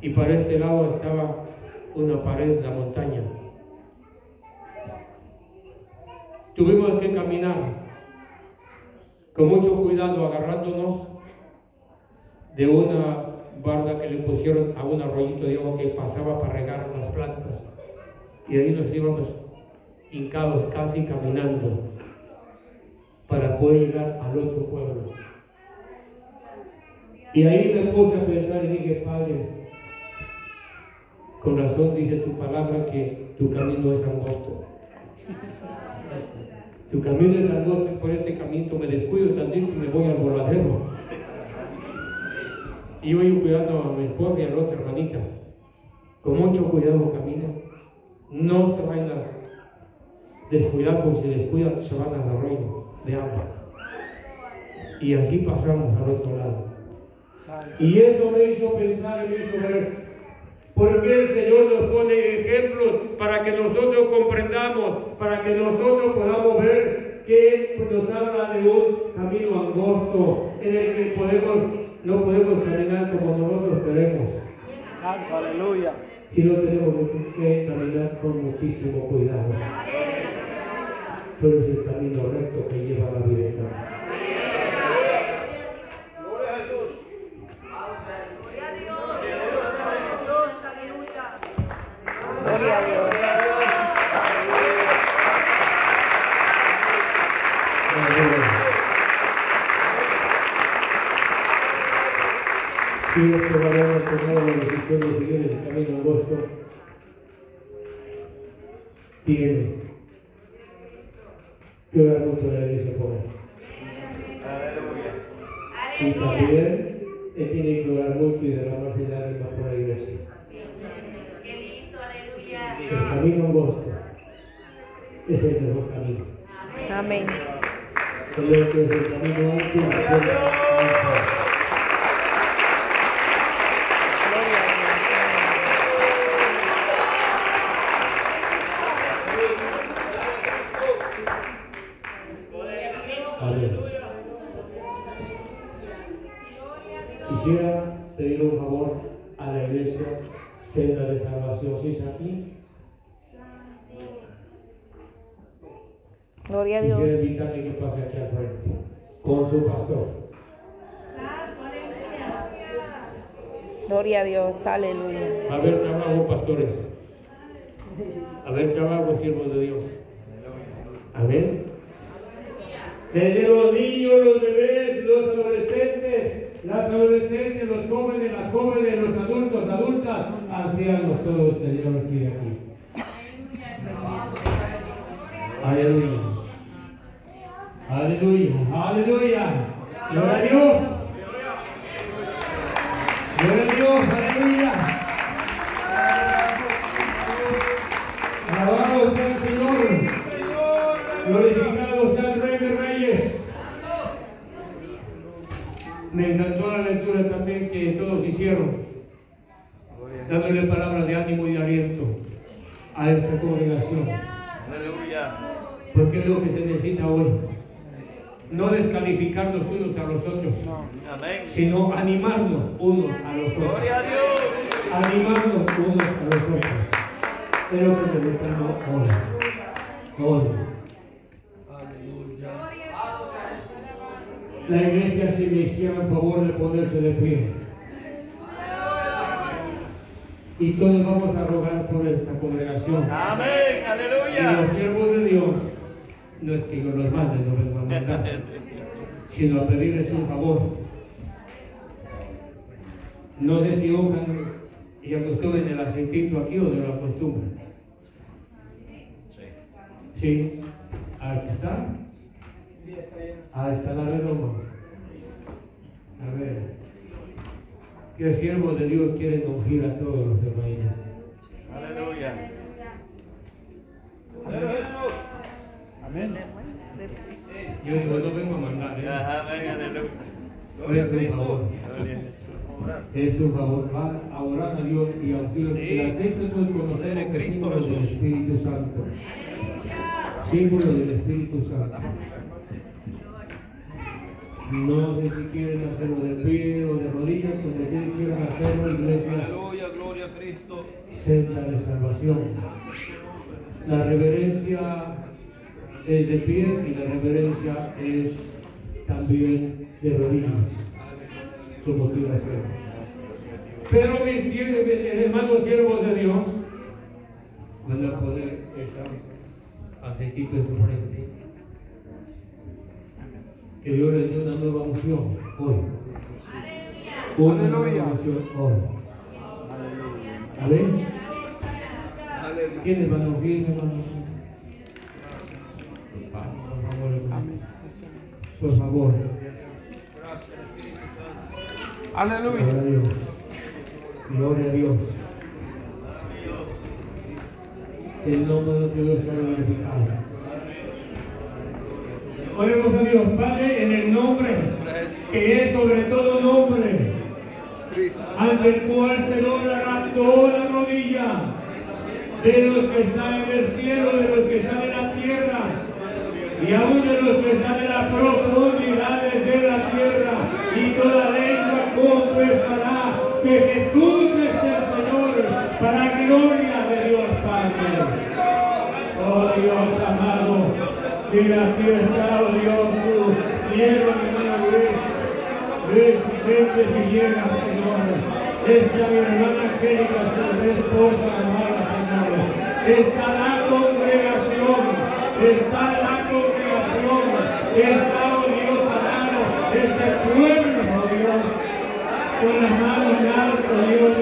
[0.00, 1.44] y para este lado estaba
[1.94, 3.22] una pared de la montaña.
[6.54, 7.54] Tuvimos que caminar
[9.34, 11.08] con mucho cuidado agarrándonos
[12.56, 13.26] de una
[13.64, 17.60] barda que le pusieron a un arroyito de agua que pasaba para regar las plantas.
[18.48, 19.28] Y ahí nos íbamos
[20.10, 21.90] hincados casi caminando
[23.28, 25.29] para poder llegar al otro pueblo.
[27.32, 29.46] Y ahí me puse a pensar y dije, Padre,
[31.40, 34.64] con razón dice tu palabra que tu camino es angosto.
[36.90, 40.16] Tu camino es angosto y por este camino me descuido tantito y me voy al
[40.16, 40.90] voladero.
[43.02, 45.20] Iba yo cuidando a mi esposa y a la otra hermanita.
[46.22, 47.62] con mucho cuidado caminen.
[48.30, 53.44] No se vayan a descuidar, porque si descuidan se van al arroyo de agua.
[55.00, 56.69] Y así pasamos al otro lado.
[57.78, 60.10] Y eso me hizo pensar y me hizo ver
[60.74, 66.62] por qué el Señor nos pone ejemplos para que nosotros comprendamos, para que nosotros podamos
[66.62, 71.56] ver que nos habla de un camino angosto en el que podemos,
[72.04, 74.28] no podemos caminar como nosotros queremos,
[75.32, 75.92] aleluya.
[76.34, 76.94] sino tenemos
[77.36, 79.52] que caminar con muchísimo cuidado.
[81.40, 83.50] Pero es el camino recto que lleva a la vida
[92.60, 93.10] Gloria a Dios.
[103.14, 106.36] Si este varón ha tomado la decisión de seguir el camino angosto,
[109.24, 109.60] tiene
[111.92, 113.22] que orar mucho a la iglesia por él.
[115.98, 117.04] Y también
[117.36, 120.29] él tiene que orar mucho y derramarse lágrimas por la iglesia.
[122.50, 123.92] El camino angosto
[125.28, 126.24] es el mejor camino.
[126.92, 127.26] Amén.
[128.36, 129.78] El otro es el camino ancho
[151.60, 152.52] 006 aquí.
[156.48, 156.98] Gloria a Dios.
[156.98, 158.70] Quisiera invitarle que pase aquí al frente
[159.22, 160.20] con su pastor.
[163.86, 165.20] Gloria a Dios, aleluya.
[165.50, 166.70] A ver trabajo, pastores.
[168.46, 169.84] A ver trabajo, siervos de Dios.
[171.14, 171.64] A ver.
[173.12, 179.68] Desde los niños, los bebés, los adolescentes, las adolescentes, los jóvenes, las jóvenes, los adultos,
[179.68, 180.26] adultas,
[180.64, 182.58] ancianos, todos el Señor quiere aquí.
[185.64, 186.20] Aleluya.
[187.88, 188.50] Aleluya.
[188.72, 189.44] Aleluya.
[190.10, 190.76] Gloria a Dios.
[193.38, 194.00] Gloria a Dios.
[194.14, 194.59] Aleluya.
[210.30, 212.04] Dándole palabras de ánimo y de aliento
[212.94, 214.08] a esta congregación.
[214.08, 215.34] Aleluya.
[215.92, 217.32] Porque es lo que se necesita hoy.
[218.52, 220.54] No descalificar los unos a los otros,
[221.12, 221.42] Amén.
[221.46, 223.70] sino animarnos unos a los otros.
[223.70, 224.40] Gloria a Dios.
[224.92, 226.72] Animarnos unos a los otros.
[227.72, 228.72] Es lo que necesitamos
[230.18, 230.24] hoy.
[230.24, 230.42] Hoy.
[234.68, 237.59] La iglesia se me hiciera el favor de ponerse de pie.
[240.60, 243.10] Y todos vamos a rogar por esta congregación.
[243.10, 243.48] Amén.
[243.78, 244.74] Y los Aleluya.
[244.74, 245.50] siervos de Dios,
[246.42, 248.42] no es que yo los mande, no va a mandar,
[249.30, 250.60] sino a pedirles un favor.
[253.40, 253.96] No sé si
[255.02, 257.52] y acostumbren el aceitito aquí o no lo acostumbran.
[260.20, 260.60] Sí.
[261.18, 261.86] Aquí está.
[263.54, 264.52] Ahí está la redoma.
[266.20, 266.79] A ver.
[268.20, 270.92] Que siervos de Dios quieren ungir a todos los hermanos.
[271.74, 272.50] Aleluya.
[276.04, 276.34] Amén.
[277.86, 279.08] Yo digo, no vengo a mandar, ¿eh?
[279.08, 280.10] A favor.
[280.76, 282.50] Gloria a Jesús.
[283.14, 285.38] Es un favor, van a orar a Dios y a.
[285.54, 285.98] Sí.
[285.98, 288.12] El aceite es conocer el Cristo símbolo del Jesús.
[288.12, 289.06] Espíritu Santo.
[290.50, 291.96] Símbolo del Espíritu Santo.
[294.72, 299.32] No sé si quieren hacerlo de pie o de rodillas, como ustedes quieran hacerlo, iglesia,
[299.32, 299.88] Aleluya.
[299.88, 300.86] Gloria a Cristo.
[301.24, 302.38] senda de salvación.
[303.88, 305.16] La reverencia
[306.06, 308.32] es de pie y la reverencia es
[309.08, 310.50] también de rodillas,
[311.84, 312.60] como quiera hacer.
[313.90, 316.46] Pero mis hermanos siervos de Dios
[317.88, 321.19] van a poner esa aceitito en su frente
[323.82, 325.74] que Dios le dé una nueva unción hoy.
[327.38, 327.78] Una Aleluya.
[327.78, 328.72] nueva unción hoy.
[330.60, 331.06] Amén.
[332.82, 333.36] ¿Quién hermano?
[333.40, 333.92] ¿Quién hermano?
[338.60, 339.14] Por favor.
[342.14, 342.64] Aleluya.
[342.66, 343.08] Gloria a Dios.
[344.30, 344.96] Gloria a Dios.
[348.26, 350.29] El nombre de Dios será glorificado.
[352.56, 354.56] Oremos a Dios, Padre, en el nombre
[355.32, 357.12] que es sobre todo nombre,
[358.38, 361.42] ante el cual se doblará toda rodilla
[362.42, 365.60] de los que están en el cielo, de los que están en la tierra
[366.66, 370.32] y aún de los que están en las profundidades de la tierra
[370.76, 375.30] y toda lengua confesará que Jesús es el Señor
[375.80, 378.20] para gloria de Dios Padre.
[379.22, 380.99] Oh Dios amado
[381.30, 388.00] que la fiesta Dios tu lleva hermana Luis, Luis y llega, Señor.
[388.66, 390.20] Esta mi hermana Angélica
[390.60, 392.40] vez por amada, Señor.
[392.98, 394.82] Está la congregación,
[395.40, 397.22] está la congregación,
[397.76, 399.40] está, oh Dios, alado,
[399.72, 401.42] este pueblo, oh Dios,
[402.40, 404.19] con las manos en alto, Dios.